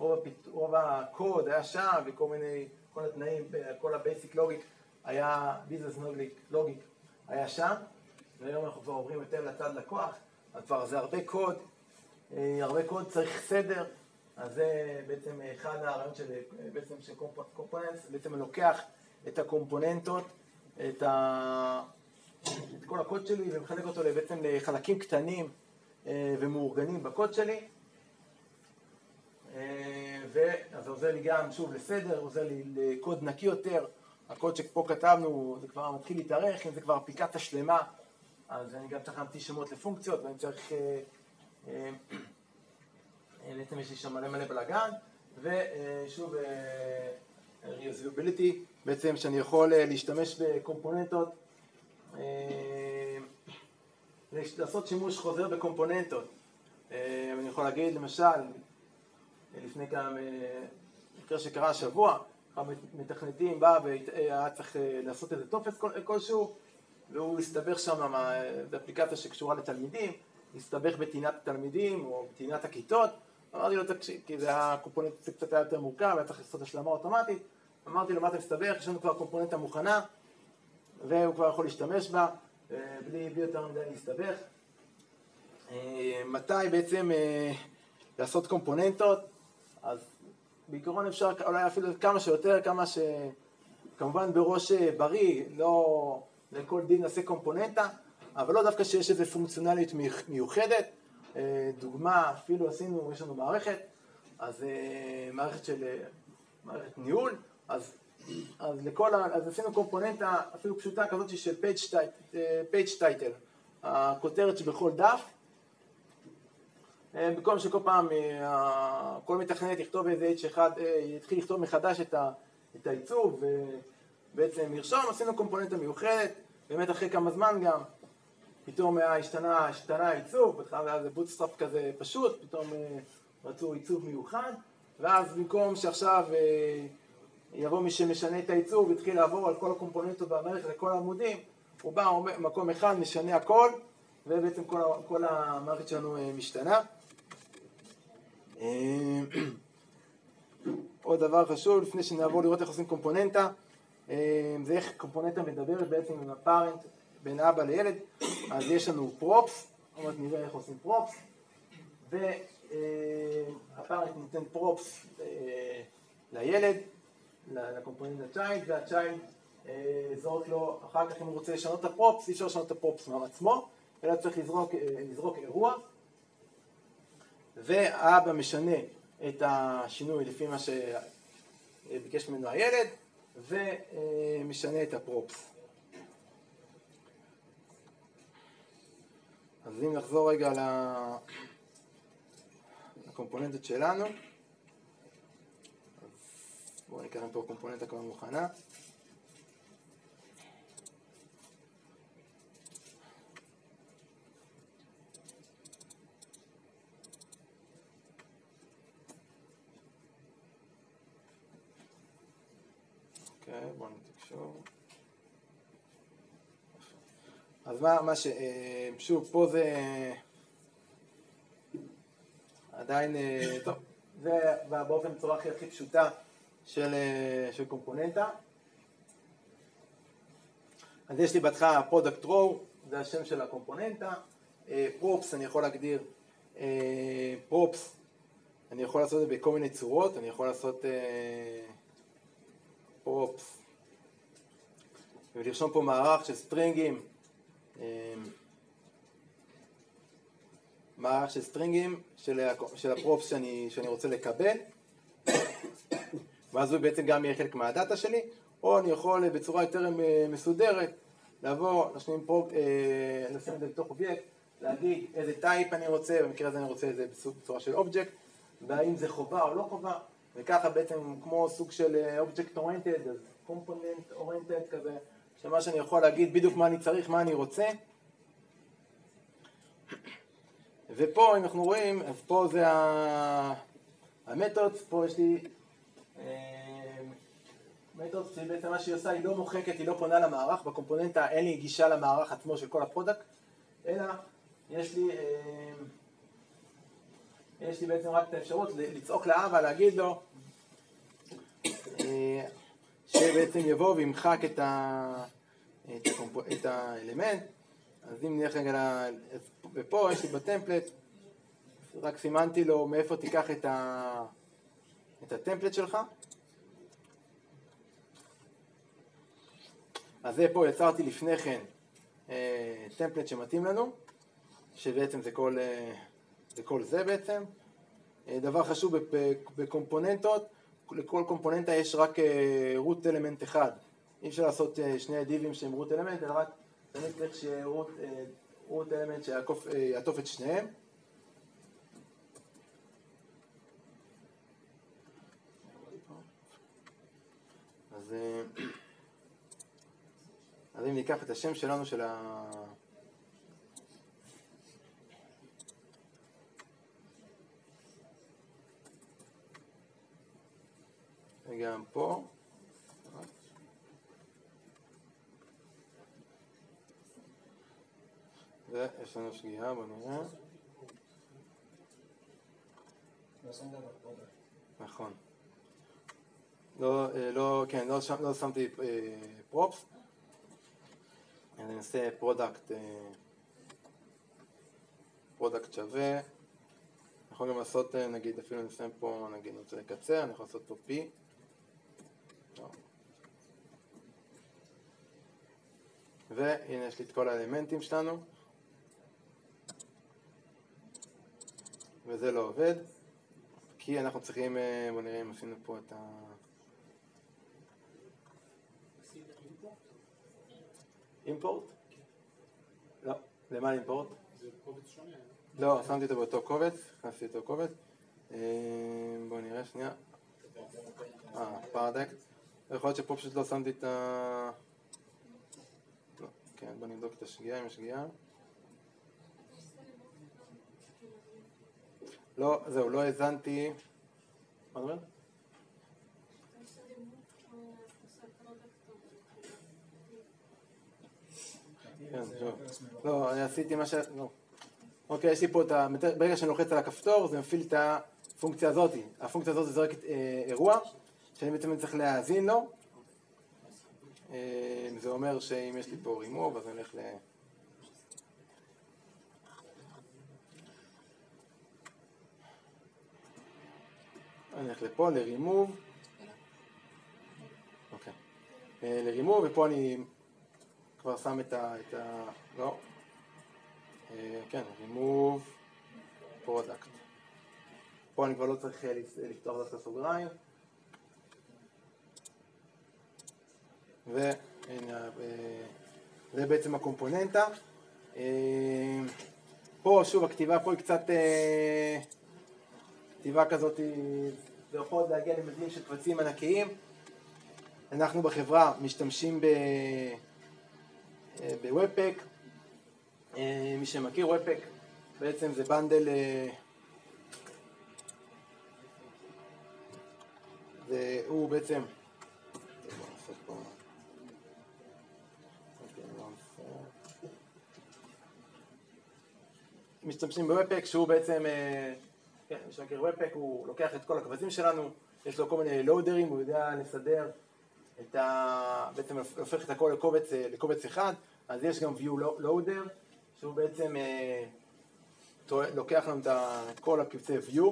רוב, 0.00 0.74
הקוד 0.74 1.48
היה 1.48 1.64
שם, 1.64 2.02
וכל 2.06 2.28
מיני, 2.28 2.68
כל 2.94 3.04
התנאים, 3.04 3.44
כל 3.80 3.94
ה-basic 3.94 4.34
logic 4.34 4.62
היה 5.04 5.56
business 5.70 5.98
logic 6.52 6.80
היה 7.28 7.48
שם, 7.48 7.74
והיום 8.40 8.64
אנחנו 8.64 8.82
כבר 8.82 8.92
עוברים 8.92 9.20
יותר 9.20 9.40
לצד 9.40 9.74
לקוח, 9.74 10.14
אז 10.54 10.62
כבר 10.66 10.86
זה 10.86 10.98
הרבה 10.98 11.24
קוד, 11.24 11.56
אה, 12.36 12.58
הרבה 12.60 12.82
קוד 12.82 13.10
צריך 13.10 13.40
סדר, 13.40 13.84
אז 14.36 14.54
זה 14.54 15.00
בעצם 15.06 15.40
אחד 15.56 15.76
הרעיונות 15.76 16.16
של, 16.16 16.24
בעצם 16.72 16.94
של 17.00 17.12
קומפוננטס, 17.54 18.06
בעצם 18.10 18.34
לוקח 18.34 18.80
את 19.28 19.38
הקומפוננטות, 19.38 20.24
את, 20.88 21.02
ה, 21.02 21.82
את 22.44 22.84
כל 22.86 23.00
הקוד 23.00 23.26
שלי 23.26 23.56
ומחלק 23.56 23.84
אותו 23.84 24.02
בעצם 24.02 24.38
לחלקים 24.42 24.98
קטנים 24.98 25.48
אה, 26.06 26.34
ומאורגנים 26.40 27.02
בקוד 27.02 27.34
שלי. 27.34 27.60
אה, 30.36 30.54
ואז 30.72 30.84
זה 30.84 30.90
עוזר 30.90 31.12
לי 31.12 31.22
גם, 31.22 31.52
שוב, 31.52 31.72
לסדר, 31.72 32.18
עוזר 32.18 32.42
לי 32.42 32.62
לקוד 32.76 33.22
נקי 33.22 33.46
יותר, 33.46 33.86
הקוד 34.30 34.56
שפה 34.56 34.84
כתבנו, 34.88 35.58
זה 35.60 35.68
כבר 35.68 35.90
מתחיל 35.90 36.16
להתארך, 36.16 36.66
אם 36.66 36.74
זה 36.74 36.80
כבר 36.80 36.96
אפליקציה 36.96 37.40
שלמה, 37.40 37.78
אז 38.48 38.74
אני 38.74 38.88
גם 38.88 39.00
צריך 39.02 39.18
להמציא 39.18 39.40
שמות 39.40 39.72
לפונקציות, 39.72 40.24
ואני 40.24 40.38
צריך, 40.38 40.72
אה, 40.72 41.00
אה, 41.68 41.90
אה, 43.46 43.54
בעצם 43.56 43.78
יש 43.78 43.90
לי 43.90 43.96
שם 43.96 44.14
מלא 44.14 44.28
מלא 44.28 44.44
בלאגן, 44.44 44.90
ושוב, 45.42 46.34
reusability, 47.64 48.52
בעצם 48.86 49.16
שאני 49.16 49.38
יכול 49.38 49.74
להשתמש 49.76 50.40
בקומפוננטות, 50.40 51.28
לעשות 54.32 54.86
שימוש 54.86 55.18
חוזר 55.18 55.48
בקומפוננטות. 55.48 56.24
אני 56.90 57.48
יכול 57.48 57.64
להגיד, 57.64 57.94
למשל, 57.94 58.24
לפני 59.64 59.86
גם 59.86 60.16
מקרה 61.24 61.38
שקרה 61.38 61.68
השבוע, 61.68 62.18
המתכנתים 62.56 63.60
בא 63.60 63.78
והיה 63.84 64.50
צריך 64.50 64.76
אה, 64.76 65.00
לעשות 65.04 65.32
איזה 65.32 65.50
טופס 65.50 65.74
כלשהו 66.04 66.54
והוא 67.12 67.38
הסתבך 67.38 67.78
שם, 67.78 68.14
זו 68.70 68.76
אפליקציה 68.76 69.16
שקשורה 69.16 69.54
לתלמידים, 69.54 70.12
הסתבך 70.56 70.96
בטעינת 70.98 71.34
התלמידים 71.42 72.04
או 72.04 72.26
בטעינת 72.34 72.64
הכיתות 72.64 73.10
אמרתי 73.54 73.76
לו, 73.76 73.84
תקשיב, 73.84 74.20
כי 74.26 74.38
זה 74.38 74.48
היה 74.48 74.76
קומפוננט 74.82 75.12
קצת 75.36 75.52
היה 75.52 75.62
יותר 75.62 75.80
מורכב, 75.80 76.14
היה 76.16 76.26
צריך 76.26 76.38
לעשות 76.38 76.62
השלמה 76.62 76.90
אוטומטית 76.90 77.38
אמרתי 77.86 78.12
לו, 78.12 78.20
מה 78.20 78.28
אתה 78.28 78.38
מסתבך? 78.38 78.76
יש 78.78 78.88
לנו 78.88 79.00
כבר 79.00 79.14
קומפוננטה 79.14 79.56
מוכנה 79.56 80.00
והוא 81.08 81.34
כבר 81.34 81.48
יכול 81.48 81.64
להשתמש 81.64 82.10
בה 82.10 82.28
אה, 82.72 82.76
בלי, 83.08 83.30
בלי 83.30 83.42
יותר 83.42 83.68
מדי 83.68 83.80
להסתבך 83.90 84.34
אה, 85.72 86.22
מתי 86.26 86.68
בעצם 86.70 87.10
לעשות 88.18 88.46
קומפוננטות? 88.46 89.29
אז 89.82 89.98
בעיקרון 90.68 91.06
אפשר 91.06 91.32
אולי 91.46 91.66
אפילו 91.66 91.88
כמה 92.00 92.20
שיותר, 92.20 92.62
כמה 92.62 92.86
ש... 92.86 92.98
כמובן 93.98 94.32
בראש 94.32 94.72
בריא, 94.72 95.44
לא 95.56 96.22
לכל 96.52 96.82
דין 96.86 97.02
נעשה 97.02 97.22
קומפוננטה, 97.22 97.88
אבל 98.36 98.54
לא 98.54 98.62
דווקא 98.62 98.84
שיש 98.84 99.10
איזו 99.10 99.24
פונקציונליות 99.24 99.90
מיוחדת. 100.28 100.86
אה, 101.36 101.70
דוגמה, 101.78 102.32
אפילו 102.32 102.68
עשינו, 102.68 103.10
יש 103.12 103.22
לנו 103.22 103.34
מערכת, 103.34 103.78
אז 104.38 104.62
אה, 104.62 105.30
מערכת 105.32 105.64
של, 105.64 105.84
אה, 105.84 105.96
מערכת 106.64 106.98
ניהול, 106.98 107.36
אז, 107.68 107.92
אז, 108.58 108.86
לכל, 108.86 109.14
אז 109.14 109.48
עשינו 109.48 109.72
קומפוננטה 109.72 110.36
אפילו 110.54 110.78
פשוטה 110.78 111.06
כזאת 111.06 111.38
של 111.38 111.54
page 112.72 113.00
title, 113.00 113.32
הכותרת 113.82 114.58
שבכל 114.58 114.90
דף, 114.90 115.22
במקום 117.14 117.58
שכל 117.58 117.78
פעם 117.84 118.08
כל 119.24 119.36
מתכנת 119.36 119.78
יכתוב 119.78 120.06
איזה 120.06 120.32
date 120.42 120.46
אחד, 120.46 120.70
יתחיל 121.04 121.38
לכתוב 121.38 121.60
מחדש 121.60 122.00
את, 122.00 122.86
העיצוב 122.86 123.42
ובעצם 124.34 124.74
לרשום, 124.74 125.00
עשינו 125.10 125.36
קומפוננטה 125.36 125.76
מיוחדת, 125.76 126.32
באמת 126.68 126.90
אחרי 126.90 127.10
כמה 127.10 127.30
זמן 127.30 127.60
גם 127.64 127.80
פתאום 128.64 128.98
השתנה, 128.98 129.68
העיצוב, 129.88 130.56
בהתחלה 130.56 130.80
היה 130.80 130.96
איזה 130.96 131.10
Bootstrap 131.10 131.56
כזה 131.56 131.90
פשוט, 131.98 132.42
פתאום 132.42 132.72
אה, 132.72 132.98
רצו 133.44 133.72
עיצוב 133.72 134.04
מיוחד, 134.06 134.52
ואז 135.00 135.34
במקום 135.34 135.76
שעכשיו 135.76 136.24
אה, 136.34 136.86
יבוא 137.54 137.80
מי 137.80 137.90
שמשנה 137.90 138.38
את 138.38 138.50
העיצוב, 138.50 138.88
ויתחיל 138.88 139.16
לעבור 139.16 139.48
על 139.48 139.54
כל 139.54 139.70
הקומפוננטות 139.70 140.28
במערכת, 140.28 140.68
לכל 140.68 140.90
העמודים, 140.90 141.38
הוא 141.82 141.92
בא 141.92 142.10
במקום 142.38 142.70
אחד, 142.70 142.98
משנה 142.98 143.36
הכל, 143.36 143.70
ובעצם 144.26 144.64
כל, 144.64 144.80
כל 145.08 145.24
המערכת 145.24 145.88
שלנו 145.88 146.16
אה, 146.16 146.32
משתנה. 146.36 146.80
עוד 151.02 151.20
דבר 151.20 151.46
חשוב, 151.46 151.82
לפני 151.82 152.02
שנעבור 152.02 152.42
לראות 152.42 152.60
איך 152.60 152.68
עושים 152.68 152.86
קומפוננטה, 152.86 153.48
זה 154.06 154.70
איך 154.70 154.92
קומפוננטה 154.96 155.42
מדברת 155.42 155.88
בעצם 155.88 156.12
עם 156.22 156.30
הפארנט 156.30 156.80
בין 157.22 157.40
אבא 157.40 157.62
לילד, 157.62 157.94
אז 158.50 158.70
יש 158.70 158.88
לנו 158.88 159.12
פרופס, 159.18 159.66
עוד 159.96 160.04
מעט 160.04 160.14
נראה 160.18 160.44
איך 160.44 160.52
עושים 160.52 160.78
פרופס, 160.82 161.14
והפארנט 162.10 164.10
נותן 164.16 164.44
פרופס 164.52 165.06
אה, 165.20 165.82
לילד, 166.32 166.76
לקומפוננט 167.52 168.20
הצ'יילד, 168.30 168.62
והצ'יילד 168.66 169.20
אה, 169.68 170.12
זורק 170.22 170.48
לו, 170.48 170.80
אחר 170.90 171.10
כך 171.10 171.22
אם 171.22 171.26
הוא 171.26 171.34
רוצה 171.34 171.54
לשנות 171.54 171.80
את 171.80 171.84
הפרופס, 171.84 172.28
אי 172.28 172.32
אפשר 172.32 172.46
לשנות 172.46 172.66
את 172.66 172.70
הפרופס 172.70 173.08
מעצמו, 173.08 173.68
אלא 174.04 174.16
צריך 174.16 174.38
לזרוק, 174.38 174.74
אה, 174.74 174.78
לזרוק 175.10 175.38
אירוע, 175.38 175.74
והאבא 177.62 178.32
משנה 178.32 178.76
את 179.28 179.42
השינוי 179.46 180.24
לפי 180.24 180.46
מה 180.46 180.56
שביקש 180.58 182.28
ממנו 182.28 182.48
הילד, 182.48 182.88
ומשנה 183.48 184.82
את 184.82 184.94
הפרופס. 184.94 185.44
אז 189.66 189.72
אם 189.82 189.96
נחזור 189.96 190.30
רגע 190.30 190.52
לקומפוננטות 193.08 193.64
שלנו, 193.64 194.04
אז 194.04 194.10
בואו 196.88 197.02
נקרא 197.02 197.22
פה 197.32 197.44
קומפוננטה 197.46 197.86
כבר 197.86 198.00
מוכנה. 198.00 198.46
אוקיי, 213.52 213.68
בואו 213.78 213.90
נתקשור. 213.90 214.62
אז 217.64 217.80
מה, 217.80 218.02
מה 218.02 218.16
ש... 218.16 218.26
אה, 218.26 218.90
שוב, 218.98 219.28
פה 219.32 219.46
זה 219.52 219.74
עדיין, 222.72 223.16
אה, 223.16 223.56
טוב, 223.64 223.74
זה 224.22 224.38
באופן 224.68 225.14
בצורה 225.14 225.36
הכי 225.36 225.50
הכי 225.50 225.66
פשוטה 225.66 226.10
של, 226.66 226.94
אה, 226.94 227.48
של 227.52 227.64
קומפוננטה. 227.64 228.28
אז 231.08 231.20
יש 231.20 231.34
לי 231.34 231.40
בהתחלה 231.40 231.82
product 231.82 232.24
row, 232.24 232.58
זה 232.90 233.00
השם 233.00 233.24
של 233.24 233.40
הקומפוננטה. 233.40 234.14
props, 234.98 235.34
אני 235.34 235.44
יכול 235.44 235.62
להגדיר 235.62 236.02
props, 237.48 237.92
אני 238.72 238.82
יכול 238.82 239.00
לעשות 239.00 239.22
את 239.22 239.28
זה 239.28 239.34
בכל 239.34 239.52
מיני 239.52 239.70
צורות, 239.70 240.16
אני 240.16 240.28
יכול 240.28 240.46
לעשות 240.46 240.84
props 243.04 243.58
ולרשום 245.36 245.70
פה 245.70 245.80
מערך 245.80 246.24
של 246.24 246.34
strings 246.34 247.02
אמ, 247.80 247.84
מערך 250.98 251.30
של 251.30 251.42
strings 251.42 252.00
של, 252.16 252.40
של 252.76 252.92
ה 252.92 252.98
props 252.98 253.30
שאני, 253.30 253.66
שאני 253.70 253.88
רוצה 253.88 254.08
לקבל 254.08 254.56
ואז 256.52 256.72
הוא 256.72 256.80
בעצם 256.80 257.06
גם 257.06 257.24
יהיה 257.24 257.34
חלק 257.34 257.54
מה 257.54 257.68
data 257.68 257.96
שלי 257.96 258.20
או 258.62 258.78
אני 258.78 258.90
יכול 258.90 259.28
בצורה 259.28 259.62
יותר 259.62 259.90
מסודרת 260.28 260.90
לבוא, 261.42 261.96
לשים 261.96 262.20
prop, 262.26 262.52
אה, 262.52 263.26
לשים 263.30 263.54
את 263.54 263.60
זה 263.60 263.66
בתוך 263.66 263.90
אובייקט, 263.90 264.22
להגיד 264.60 265.04
איזה 265.14 265.32
type 265.40 265.72
אני 265.72 265.86
רוצה, 265.86 266.22
במקרה 266.22 266.48
הזה 266.48 266.58
אני 266.58 266.66
רוצה 266.66 266.90
את 266.90 266.96
זה 266.96 267.06
בצורה 267.42 267.60
של 267.60 267.74
אובייקט 267.74 268.12
והאם 268.66 268.96
זה 268.96 269.08
חובה 269.08 269.42
או 269.42 269.54
לא 269.54 269.62
חובה 269.62 269.98
וככה 270.36 270.70
בעצם 270.70 270.94
כמו 271.22 271.48
סוג 271.48 271.70
של 271.70 272.16
object 272.18 272.56
oriented, 272.56 273.08
אז 273.08 273.16
component 273.46 274.12
oriented 274.16 274.60
כזה 274.70 274.96
שמה 275.42 275.60
שאני 275.60 275.78
יכול 275.78 276.02
להגיד 276.02 276.32
בדיוק 276.32 276.56
מה 276.56 276.66
אני 276.66 276.78
צריך, 276.78 277.10
מה 277.10 277.20
אני 277.20 277.34
רוצה. 277.34 277.66
ופה 280.96 281.36
אם 281.36 281.42
אנחנו 281.42 281.64
רואים, 281.64 282.02
אז 282.02 282.14
פה 282.26 282.48
זה 282.52 282.64
ה 284.26 284.32
method, 284.32 284.72
פה 284.88 285.06
יש 285.06 285.18
לי 285.18 285.38
method 287.94 288.26
אה, 288.26 288.34
שבעצם 288.34 288.70
מה 288.70 288.78
שהיא 288.78 288.94
עושה 288.94 289.10
היא 289.10 289.24
לא 289.24 289.36
מוחקת, 289.36 289.78
היא 289.78 289.86
לא 289.86 289.94
פונה 289.98 290.20
למערך, 290.20 290.62
בקומפוננטה 290.62 291.30
אין 291.30 291.44
לי 291.44 291.56
גישה 291.56 291.88
למערך 291.88 292.32
עצמו 292.32 292.58
של 292.58 292.68
כל 292.68 292.82
ה 292.82 292.86
product, 292.86 293.20
אלא 293.86 294.04
יש 294.70 294.94
לי, 294.94 295.10
אה, 295.10 295.72
יש 297.60 297.80
לי 297.80 297.86
בעצם 297.86 298.08
רק 298.08 298.28
את 298.28 298.34
האפשרות 298.34 298.68
לצעוק 298.76 299.26
לאבא, 299.26 299.60
להגיד 299.60 299.94
לו 299.94 300.20
אה, 302.00 302.44
שבעצם 303.08 303.58
יבוא 303.58 303.94
וימחק 303.94 304.38
את, 304.44 304.58
ה, 304.58 305.24
את, 305.96 306.06
הקומפ, 306.06 306.52
את 306.52 306.66
האלמנט. 306.66 307.42
אז 308.08 308.24
אם 308.24 308.40
נלך 308.40 308.56
רגע, 308.56 309.06
ופה 309.72 310.08
יש 310.12 310.22
לי 310.22 310.28
בטמפלט, 310.28 310.84
רק 312.02 312.18
סימנתי 312.18 312.64
לו 312.64 312.86
מאיפה 312.86 313.16
תיקח 313.16 313.50
את, 313.50 313.64
ה, 313.64 314.24
את 315.26 315.32
הטמפלט 315.32 315.74
שלך. 315.74 315.98
אז 320.22 320.36
זה 320.36 320.46
פה 320.52 320.68
יצרתי 320.68 321.02
לפני 321.02 321.38
כן 321.38 321.60
אה, 322.30 322.86
טמפלט 322.96 323.28
שמתאים 323.28 323.64
לנו, 323.64 323.92
שבעצם 324.76 325.22
זה 325.22 325.30
כל, 325.30 325.56
אה, 326.58 326.84
זה 326.84 327.04
בעצם. 327.04 327.42
אה, 328.28 328.40
דבר 328.40 328.64
חשוב 328.64 328.96
בקומפוננטות, 329.56 330.48
לכל 330.92 331.24
קומפוננטה 331.28 331.74
יש 331.74 331.94
רק 331.94 332.18
אה, 332.18 332.74
אלמנט 333.06 333.42
אחד. 333.42 333.70
אי 334.22 334.28
אפשר 334.28 334.46
לעשות 334.46 334.78
אה, 334.78 334.98
שני 334.98 335.24
דיבים 335.24 335.54
שהם 335.54 335.72
רוט 335.72 335.92
אלמנט, 335.92 336.22
אלא 336.22 336.32
רק 336.32 336.48
תמיד 336.92 337.12
צריך 337.18 337.34
שיהיה 337.34 337.64
רוט 338.68 338.92
אלמנט 338.92 339.24
שיעטוף 339.24 340.18
את 340.18 340.26
שניהם. 340.26 340.66
אז 350.74 350.84
אם 350.86 350.94
ניקח 350.94 351.22
את 351.22 351.30
השם 351.30 351.54
שלנו 351.54 351.86
של 351.86 352.00
ה... 352.00 352.50
וגם 361.50 361.84
פה. 361.92 362.24
ויש 368.70 369.16
לנו 369.16 369.34
שגיאה, 369.34 369.74
בוא 369.74 369.84
נראה. 369.86 370.18
נכון. 374.80 375.12
לא, 376.80 377.06
אה, 377.14 377.30
לא, 377.30 377.64
כן, 377.68 377.88
לא, 377.88 377.98
לא 378.20 378.34
שמתי 378.34 378.68
props. 379.50 379.84
אני 381.58 381.74
אנסה 381.74 382.08
product, 382.18 382.72
product 385.38 385.72
שווה. 385.72 386.20
יכול 387.32 387.48
גם 387.48 387.58
לעשות, 387.58 387.94
אה, 387.94 388.06
נגיד, 388.06 388.38
אפילו 388.38 388.62
נסיים 388.62 388.90
פה, 388.98 389.28
נגיד, 389.32 389.52
אני 389.52 389.58
רוצה 389.58 389.76
לקצר, 389.76 390.24
אני 390.24 390.32
יכול 390.32 390.46
לעשות 390.46 390.62
פה 390.68 390.76
P. 390.88 390.92
והנה 396.30 396.84
יש 396.86 396.98
לי 396.98 397.04
את 397.04 397.12
כל 397.12 397.28
האלמנטים 397.28 397.82
שלנו. 397.82 398.18
וזה 402.06 402.32
לא 402.32 402.40
עובד, 402.40 402.74
כי 403.78 404.00
אנחנו 404.00 404.20
צריכים, 404.20 404.56
אה, 404.56 404.88
בואו 404.90 405.02
נראה 405.02 405.20
אם 405.20 405.30
עשינו 405.30 405.56
פה 405.64 405.78
את 405.78 405.92
ה... 405.92 405.96
אימפורט? 411.26 411.62
לא. 413.02 413.14
למה 413.50 413.72
אימפורט? 413.72 414.08
זה 414.40 414.48
קובץ 414.64 414.88
שונה. 414.96 415.16
לא, 415.58 415.82
שמתי 415.86 416.04
אותו 416.04 416.14
באותו 416.16 416.42
קובץ, 416.42 416.74
הכנסתי 416.98 417.26
אותו 417.26 417.42
קובץ. 417.42 417.70
אה, 418.32 418.38
בואו 419.28 419.40
נראה 419.40 419.64
שנייה. 419.64 419.92
אה, 421.36 421.58
פרדקט. 421.72 422.29
יכול 422.76 422.88
להיות 422.88 422.96
שפה 422.96 423.16
פשוט 423.16 423.34
לא 423.34 423.44
שמתי 423.44 423.70
את 423.70 423.84
ה... 423.84 424.50
לא, 426.20 426.26
כן, 426.56 426.72
בואו 426.78 426.90
נבדוק 426.90 427.12
את 427.18 427.22
השגיאה, 427.22 427.60
אם 427.60 427.66
יש 427.66 427.74
שגיאה. 427.74 428.04
לא, 432.38 432.60
זהו, 432.68 432.90
לא 432.90 433.00
האזנתי. 433.00 433.70
מה 434.74 434.80
אומר? 434.80 434.98
כן, 442.10 442.22
לא. 443.04 443.30
עשיתי 443.30 443.74
מה 443.74 443.86
ש... 443.86 443.94
לא. 443.94 444.28
אוקיי, 445.08 445.32
יש 445.32 445.40
לי 445.40 445.48
פה 445.48 445.62
את 445.62 445.70
ה... 445.70 445.86
ברגע 446.18 446.36
שאני 446.36 446.48
לוחץ 446.48 446.72
על 446.72 446.78
הכפתור 446.78 447.28
זה 447.28 447.38
מפעיל 447.38 447.62
את 447.68 447.74
הפונקציה 447.76 448.68
הזאת. 448.68 448.90
הפונקציה 449.20 449.52
הזאת 449.52 449.72
זה 449.72 449.80
אה, 449.80 450.42
אירוע, 450.46 450.78
שאני 451.40 451.50
בעצם 451.50 451.76
צריך 451.76 451.94
להאזין 451.94 452.46
לו. 452.46 452.68
אה, 454.32 454.88
זה 454.98 455.08
אומר 455.08 455.40
שאם 455.40 455.74
יש 455.78 455.86
לי 455.86 455.96
פה 456.02 456.20
רימוב, 456.20 456.56
אז 456.56 456.68
אני 456.68 456.76
הולך 456.76 456.94
ל... 456.94 456.98
אני 464.54 464.66
הולך 464.66 464.82
לפה, 464.82 465.10
לרימוב. 465.10 465.76
אוקיי. 467.92 468.12
אה, 468.82 469.02
לרימוב, 469.06 469.44
ופה 469.44 469.66
אני 469.66 469.96
כבר 471.00 471.16
שם 471.16 471.40
את 471.40 471.52
ה... 471.52 471.80
את 471.80 471.94
ה... 471.94 472.24
לא. 472.58 472.76
אה, 474.10 474.40
כן, 474.50 474.62
remove 474.82 475.40
product. 476.46 476.86
פה 478.14 478.26
אני 478.26 478.34
כבר 478.34 478.46
לא 478.46 478.56
צריך 478.56 478.84
לפתוח 479.16 479.56
דווקא 479.56 479.78
סוגריים. 479.84 480.28
והנה, 484.12 484.98
אה, 484.98 485.62
זה 486.34 486.46
בעצם 486.46 486.74
הקומפוננטה. 486.74 487.44
פה, 489.82 490.02
שוב, 490.04 490.24
הכתיבה 490.24 490.58
פה 490.58 490.72
היא 490.72 490.78
קצת... 490.78 491.00
כתיבה 493.20 493.44
כזאת, 493.44 493.80
זה 494.72 494.78
יכול 494.78 495.04
להגיע 495.10 495.34
למבנים 495.38 495.70
של 495.70 495.84
קבצים 495.84 496.20
ענקיים. 496.20 496.68
אנחנו 497.92 498.22
בחברה 498.22 498.72
משתמשים 498.80 499.40
ב... 499.40 499.46
בוובפק, 501.62 502.22
אה, 503.36 503.76
מי 503.78 503.86
שמכיר, 503.86 504.28
וובפק 504.28 504.58
בעצם 505.20 505.52
זה 505.52 505.64
בנדל, 505.64 506.08
והוא 510.88 511.48
בעצם, 511.48 511.80
משתמשים 520.04 520.48
בוובפק 520.48 520.84
שהוא 520.84 521.08
בעצם, 521.08 521.46
אה, 521.46 521.92
כן, 522.48 522.56
מי 522.66 522.72
שמכיר 522.72 523.00
וובפק 523.00 523.30
הוא 523.32 523.66
לוקח 523.66 523.94
את 523.94 524.04
כל 524.04 524.18
הקבצים 524.18 524.50
שלנו, 524.50 524.90
יש 525.26 525.38
לו 525.38 525.48
כל 525.48 525.64
מיני 525.64 525.82
לואודרים, 525.82 526.28
הוא 526.28 526.40
יודע 526.40 526.74
לסדר 526.74 527.30
את 528.00 528.14
ה... 528.14 528.90
בעצם 528.96 529.16
הופך 529.38 529.64
את 529.64 529.70
הכל 529.70 529.90
לקובץ, 529.94 530.32
אה, 530.32 530.46
לקובץ 530.52 530.84
אחד, 530.84 531.12
אז 531.48 531.64
יש 531.64 531.80
גם 531.80 531.94
view 531.96 532.42
loader 532.42 532.88
שהוא 533.40 533.54
בעצם 533.54 533.96
אה, 533.96 534.44
לוקח 535.74 536.08
לנו 536.08 536.20
את 536.70 536.80
כל 536.80 537.00
הקבצי 537.00 537.38
view, 537.38 537.64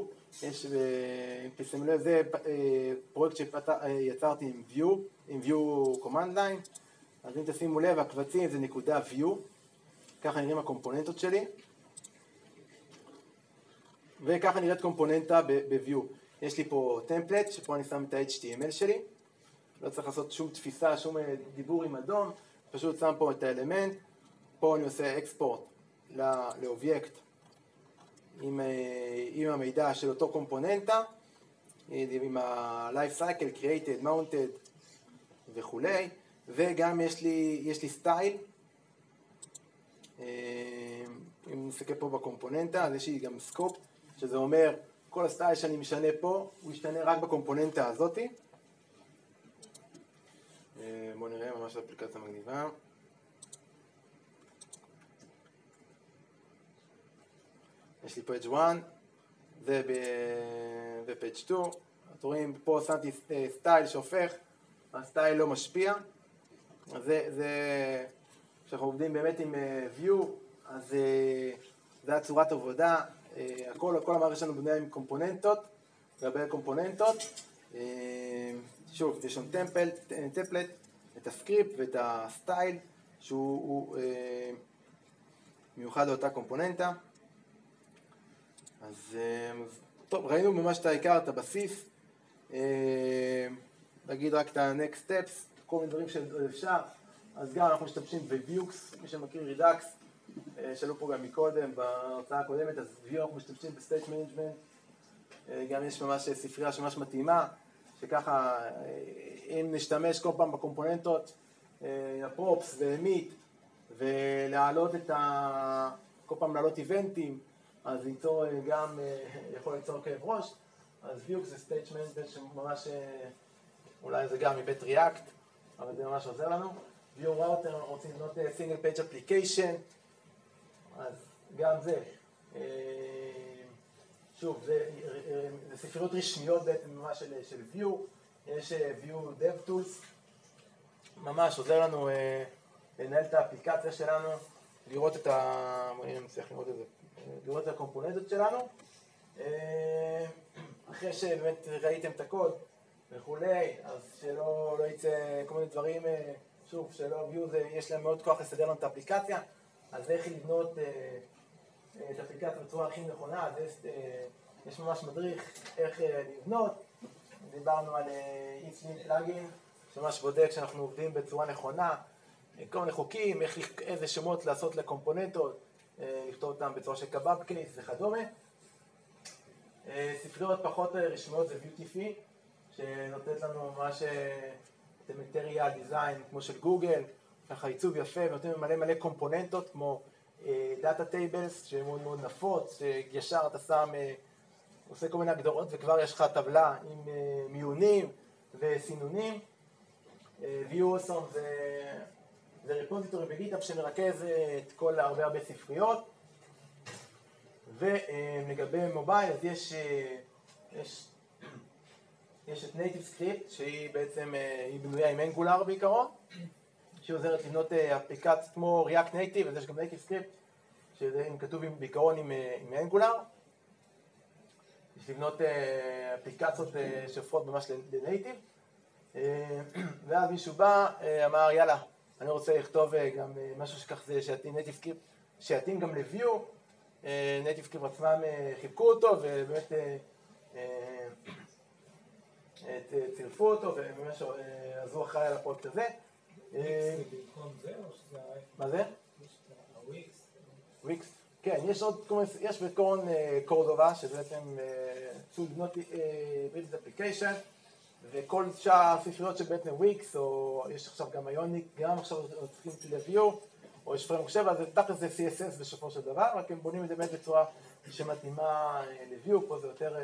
יש, 0.43 0.67
אם 0.67 1.51
תשימו 1.57 1.85
לב, 1.85 2.01
זה 2.01 2.23
פרויקט 3.13 3.37
שיצרתי 3.37 4.45
עם 4.45 4.63
view, 4.75 4.97
עם 5.29 5.41
view 5.45 5.99
command 6.05 6.37
line, 6.37 6.69
אז 7.25 7.37
אם 7.37 7.43
תשימו 7.47 7.81
לב, 7.81 7.99
הקבצים 7.99 8.51
זה 8.51 8.59
נקודה 8.59 9.01
view, 9.11 9.27
ככה 10.23 10.41
נראים 10.41 10.59
הקומפוננטות 10.59 11.19
שלי, 11.19 11.45
וככה 14.25 14.61
נראית 14.61 14.81
קומפוננטה 14.81 15.43
ב-view. 15.43 16.01
יש 16.43 16.59
לי 16.59 16.65
פה 16.65 17.01
טמפלט, 17.07 17.53
שפה 17.53 17.75
אני 17.77 17.85
שם 17.85 18.05
את 18.09 18.15
ה-HTML 18.15 18.71
שלי, 18.71 18.99
לא 19.83 19.91
צריך 19.91 20.07
לעשות 20.07 20.33
שום 20.33 20.49
תפיסה, 20.49 20.97
שום 20.97 21.17
דיבור 21.55 21.85
עם 21.85 21.97
אדום, 21.97 22.31
פשוט 22.71 22.99
שם 22.99 23.13
פה 23.19 23.31
את 23.31 23.43
האלמנט, 23.43 23.93
פה 24.61 24.77
אני 24.77 24.85
עושה 24.85 25.19
אקספורט 25.19 25.61
לאובייקט 26.63 27.19
עם, 28.41 28.61
אה, 28.61 29.29
עם 29.33 29.51
המידע 29.51 29.95
של 29.95 30.09
אותו 30.09 30.29
קומפוננטה, 30.29 31.03
עם 31.89 32.37
ה-life 32.37 33.21
cycle, 33.21 33.63
created, 33.63 34.05
mounted 34.05 34.69
וכולי, 35.55 36.09
וגם 36.49 37.01
יש 37.01 37.23
לי, 37.23 37.61
יש 37.63 37.83
לי 37.83 37.89
style, 37.89 38.37
אה, 40.21 40.25
אם 41.53 41.69
נסתכל 41.69 41.95
פה 41.95 42.09
בקומפוננטה, 42.09 42.85
אז 42.85 42.95
יש 42.95 43.07
לי 43.07 43.19
גם 43.19 43.39
scoped, 43.39 43.77
שזה 44.19 44.37
אומר 44.37 44.75
כל 45.11 45.27
ה 45.27 45.32
style 45.32 45.55
שאני 45.55 45.77
משנה 45.77 46.09
פה, 46.21 46.51
הוא 46.63 46.73
ישתנה 46.73 47.05
רק 47.05 47.19
בקומפוננטה 47.19 47.87
הזאתי. 47.87 48.29
אה, 50.81 51.13
בואו 51.19 51.31
נראה 51.31 51.59
ממש 51.59 51.77
אפליקציה 51.77 52.21
מגניבה. 52.21 52.69
יש 58.05 58.17
לי 58.17 58.23
page 58.23 58.47
1 58.47 58.77
ו 61.07 61.12
page 61.12 61.35
2, 61.35 61.61
אתם 62.19 62.27
רואים 62.27 62.59
פה 62.65 62.81
שמתי 62.87 63.11
style 63.59 63.87
שהופך, 63.87 64.33
ה 64.95 65.02
style 65.02 65.37
לא 65.37 65.47
משפיע, 65.47 65.95
אז 66.95 67.05
זה, 67.05 67.27
זה, 67.31 67.51
כשאנחנו 68.67 68.87
עובדים 68.87 69.13
באמת 69.13 69.41
עם 69.41 69.55
אה, 69.55 69.87
Vue, 70.01 70.25
אז 70.69 70.95
אה, 70.95 71.51
זה 72.05 72.17
הצורת 72.17 72.53
עבודה, 72.53 73.01
אה, 73.39 73.71
הכל, 73.75 74.01
כל 74.05 74.15
המערכת 74.15 74.39
שלנו 74.39 74.55
בנויה 74.55 74.77
עם 74.77 74.89
קומפוננטות, 74.89 75.59
לגבי 76.23 76.41
קומפוננטות, 76.49 77.17
שוב, 78.93 79.25
יש 79.25 79.35
שם 79.35 79.51
templ, 79.51 79.89
template, 80.35 80.67
את 81.17 81.27
ה 81.27 81.33
script 81.33 81.71
ואת 81.79 81.97
ה 81.99 82.10
style, 82.10 82.77
שהוא 83.21 83.97
מיוחד 85.77 86.07
לאותה 86.09 86.31
קומפוננטה. 86.31 86.93
אז 88.83 89.17
אה, 89.17 89.53
טוב, 90.09 90.27
ראינו 90.27 90.53
ממש 90.53 90.79
את 90.79 90.87
העיקר, 90.87 91.19
את 91.19 91.29
הבסיס. 91.29 91.73
אה, 92.53 93.49
נגיד 94.09 94.35
רק 94.35 94.49
את 94.49 94.57
ה-next 94.57 95.11
steps, 95.11 95.31
כל 95.67 95.77
מיני 95.77 95.91
דברים 95.91 96.09
שאפשר. 96.09 96.77
אז 97.37 97.55
גם 97.55 97.67
אנחנו 97.67 97.87
משתמשים 97.87 98.21
ב-Vuex, 98.29 98.97
מי 99.03 99.09
שמכיר 99.09 99.43
רידאקס, 99.43 99.85
אה, 99.85 99.91
שאלו 100.75 100.99
פה 100.99 101.09
גם 101.13 101.23
מקודם, 101.23 101.75
בהרצאה 101.75 102.41
הקודמת, 102.41 102.79
אז 102.79 102.87
Vue 103.11 103.21
אנחנו 103.21 103.37
משתמשים 103.37 103.71
ב-state 103.71 104.09
management. 104.09 105.53
גם 105.71 105.85
יש 105.85 106.03
ממש 106.03 106.29
ספרייה 106.29 106.73
שממש 106.73 106.97
מתאימה, 106.97 107.47
שככה 108.01 108.59
אם 109.49 109.69
נשתמש 109.73 110.21
כל 110.21 110.31
פעם 110.37 110.53
בקומפוננטות, 110.53 111.33
הפרופס 112.25 112.77
ואמיט, 112.79 113.29
ולהעלות 113.99 114.95
את 114.95 115.11
ה... 115.11 115.91
כל 116.27 116.35
פעם 116.39 116.55
להעלות 116.55 116.79
event 116.79 117.16
ים, 117.16 117.39
אז 117.85 118.05
ליצור 118.05 118.47
אה, 118.47 118.51
גם, 118.67 118.99
אה, 118.99 119.19
יכול 119.57 119.77
ליצור 119.77 120.01
כאב 120.05 120.19
ראש, 120.23 120.53
אז 121.03 121.21
Vuex 121.27 121.45
זה 121.45 121.59
state 121.59 121.85
management 121.93 122.29
שממש, 122.29 122.87
אה, 122.87 123.29
אולי 124.03 124.29
זה 124.29 124.37
גם 124.39 124.57
מבית 124.57 124.83
React, 124.83 125.23
אבל 125.79 125.97
זה 125.97 126.05
ממש 126.05 126.27
עוזר 126.27 126.49
לנו. 126.49 126.71
Vue 127.19 127.41
Router, 127.41 127.81
רוצים 127.81 128.11
לבנות 128.11 128.39
single 128.57 128.77
page 128.77 129.01
application, 129.01 129.75
אז 130.99 131.15
גם 131.57 131.75
זה. 131.81 132.03
שוב, 134.41 134.63
זה, 134.65 134.91
זה 135.71 135.77
ספריות 135.77 136.11
רשמיות 136.15 136.65
בעצם 136.65 136.91
ממש 136.91 137.19
של, 137.19 137.43
של 137.43 137.63
Vue, 137.75 137.89
יש 138.47 138.73
Vue 138.73 139.43
DevTools, 139.43 140.05
ממש 141.17 141.59
עוזר 141.59 141.81
לנו 141.81 142.09
לנהל 142.99 143.25
את 143.25 143.35
האפליקציה 143.35 143.93
שלנו, 143.93 144.29
לראות 144.91 145.17
את 145.17 145.27
ה... 145.27 145.93
אם 146.05 146.25
נצליח 146.25 146.47
לראות 146.51 146.69
את 146.69 146.77
זה 146.77 146.85
לראות 147.47 147.63
את 147.63 147.69
הקומפוננטות 147.69 148.29
שלנו. 148.29 148.69
אה, 149.41 150.27
אחרי 150.91 151.13
שבאמת 151.13 151.69
ראיתם 151.83 152.11
את 152.11 152.21
הקוד 152.21 152.55
וכולי, 153.13 153.77
אז 153.85 154.01
שלא 154.21 154.77
לא 154.79 154.85
יצא 154.87 155.43
כל 155.47 155.55
מיני 155.55 155.67
דברים 155.67 156.07
אה, 156.07 156.33
שוב, 156.71 156.93
שלא 156.93 157.29
view 157.33 157.51
זה, 157.51 157.69
יש 157.73 157.91
להם 157.91 158.03
מאוד 158.03 158.23
כוח 158.23 158.41
לסדר 158.41 158.65
לנו 158.65 158.75
את 158.75 158.85
האפליקציה, 158.85 159.41
אז 159.93 160.11
איך 160.11 160.27
לבנות 160.27 160.79
אה, 160.79 161.19
את 162.11 162.21
האפליקציה 162.21 162.63
בצורה 162.65 162.87
הכי 162.87 163.01
נכונה, 163.01 163.47
אז 163.47 163.53
יש, 163.61 163.73
אה, 163.85 164.85
ממש 164.85 165.03
מדריך 165.03 165.53
איך 165.79 166.01
אה, 166.01 166.23
לבנות, 166.39 166.73
דיברנו 167.51 167.97
על 167.97 168.05
ESLint 168.65 168.99
plugin, 168.99 169.51
שממש 169.95 170.21
בודק 170.21 170.51
שאנחנו 170.51 170.83
עובדים 170.83 171.15
בצורה 171.15 171.47
נכונה, 171.47 171.97
כל 172.71 172.79
מיני 172.79 172.93
חוקים, 172.93 173.43
איזה 173.81 174.09
שמות 174.09 174.47
לעשות 174.47 174.77
לקומפוננטות, 174.77 175.59
לכתוב 175.99 176.51
אותם 176.51 176.73
בצורה 176.75 176.97
של 176.97 177.07
kebab 177.07 177.43
case 177.43 177.69
וכדומה. 177.77 178.19
ספריות 180.23 180.61
פחות 180.63 180.95
רשמיות 180.95 181.49
זה 181.49 181.55
Vuetify, 181.59 182.15
שנותנת 182.77 183.41
לנו 183.41 183.73
ממש 183.73 184.03
את 184.03 185.11
ה 185.11 185.18
Material 185.18 185.71
Design 185.71 186.23
כמו 186.31 186.43
של 186.43 186.61
גוגל, 186.61 187.03
ככה 187.51 187.69
עיצוב 187.69 187.97
יפה, 187.97 188.21
ונותנים 188.21 188.61
מלא 188.61 188.77
מלא 188.77 188.95
קומפוננטות 188.95 189.71
כמו 189.73 190.03
data 190.83 191.05
tables, 191.05 191.67
שהן 191.67 191.87
מאוד 191.87 192.03
מאוד 192.03 192.25
נפוץ, 192.25 192.79
שישר 192.79 193.41
אתה 193.47 193.59
שם, 193.59 193.91
אה, 193.95 194.15
עושה 194.89 195.09
כל 195.09 195.19
מיני 195.19 195.31
הגדרות 195.31 195.69
וכבר 195.71 196.01
יש 196.01 196.13
לך 196.13 196.25
טבלה 196.35 196.77
עם 196.91 197.09
אה, 197.09 197.45
מיונים 197.49 198.13
וסינונים. 198.59 199.41
אה, 200.43 200.63
view 200.71 201.01
awesome 201.01 201.33
זה, 201.33 201.49
זה 202.65 202.75
ריפוזיטורי 202.75 203.27
בגיטאפ 203.27 203.63
שמרכז 203.63 204.25
את 204.59 204.73
כל 204.73 205.01
הרבה 205.01 205.25
הרבה 205.25 205.45
ספריות. 205.45 206.09
ולגבי 207.79 208.93
מובייל 208.95 209.33
אז 209.33 209.45
יש, 209.45 209.73
יש, 210.73 211.05
יש 212.49 212.65
את 212.65 212.71
Native 212.75 213.19
Script 213.19 213.51
שהיא 213.51 213.91
בעצם, 213.95 214.35
היא 214.71 214.81
בנויה 214.81 215.11
עם 215.11 215.21
אנגולר 215.21 215.65
בעיקרון. 215.65 216.07
שהיא 217.09 217.17
עוזרת 217.17 217.45
לבנות 217.45 217.73
אה, 217.73 217.97
אפליקציות 217.97 218.55
כמו 218.55 218.87
React 218.89 219.15
Native, 219.15 219.49
אז 219.49 219.57
יש 219.57 219.67
גם 219.67 219.79
Native 219.79 220.11
Script, 220.11 220.29
שזה 220.99 221.29
כתוב 221.39 221.65
בעיקרון 221.79 222.19
עם, 222.19 222.33
אה, 222.33 222.57
עם 222.61 222.75
אנגולר. 222.75 223.13
יש 224.97 225.11
לבנות 225.11 225.41
אה, 225.41 226.15
אפליקציות 226.15 226.69
שהופכות 227.09 227.47
ממש 227.47 227.71
לנייטיב. 227.93 228.37
ואז 230.07 230.31
מישהו 230.31 230.55
בא, 230.55 230.87
אמר 231.27 231.51
יאללה, 231.53 231.83
אני 232.21 232.31
רוצה 232.31 232.59
לכתוב 232.59 232.95
גם 233.17 233.33
משהו 233.59 233.79
שכך 233.79 234.03
זה 234.07 234.23
שיתאים 234.23 234.57
Native 234.57 234.85
Script, 234.85 235.01
שיתאים 235.41 235.81
גם 235.81 235.95
ל-View. 235.95 236.29
Native 237.45 237.73
Script 237.73 237.87
עצמם 237.87 238.23
חיבקו 238.61 238.91
אותו 238.91 239.09
ובאמת 239.23 239.73
צירפו 243.17 243.51
אותו 243.51 243.75
וממש 243.77 244.23
עזרו 244.83 245.05
אחראי 245.05 245.27
על 245.27 245.33
הפרויקט 245.33 245.67
הזה. 245.67 245.87
אה, 246.55 246.97
מה 248.59 248.69
זה? 248.69 248.83
וויקס. 250.85 251.07
כן, 251.43 251.57
יש 251.65 251.83
עוד, 251.83 252.07
יש 252.41 252.63
בעיקרון 252.63 253.09
אה, 253.09 253.41
קורדובה, 253.45 253.95
שזה 253.95 254.17
בעצם 254.17 254.41
סוג 255.37 255.47
אה, 255.47 255.53
לבנות 255.53 255.77
business 256.53 256.75
application, 256.75 257.33
וכל 258.11 258.45
שאר 258.57 258.97
הספריות 258.99 259.39
שבעצם 259.39 259.75
וויקס, 259.75 260.17
או 260.17 260.65
יש 260.71 260.89
עכשיו 260.89 261.07
גם 261.13 261.29
Ionic, 261.29 261.67
גם 261.79 261.99
עכשיו 261.99 262.19
צריכים 262.63 262.91
ל 262.99 263.05
Vue, 263.05 263.31
או 263.87 263.95
יש 263.95 264.07
Framework 264.07 264.29
7, 264.29 264.53
אז 264.53 264.59
תכל'ס 264.75 264.99
זה 264.99 265.09
CSS 265.09 265.61
בסופו 265.61 265.91
של 265.91 266.01
דבר, 266.01 266.27
רק 266.35 266.51
הם 266.51 266.59
בונים 266.63 266.85
את 266.85 266.89
זה 266.89 266.97
באמת 266.97 267.13
בצורה 267.13 267.45
שמתאימה 267.91 268.83
ל 269.11 269.18
Vue, 269.18 269.49
פה 269.49 269.59
זה 269.61 269.67
יותר 269.67 269.97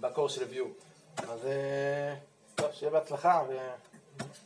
בקור 0.00 0.28
של 0.28 0.44
ויו. 0.44 0.66
אז 1.16 1.40
טוב, 2.54 2.72
שיהיה 2.72 2.92
בהצלחה. 2.92 3.42
Thank 4.18 4.45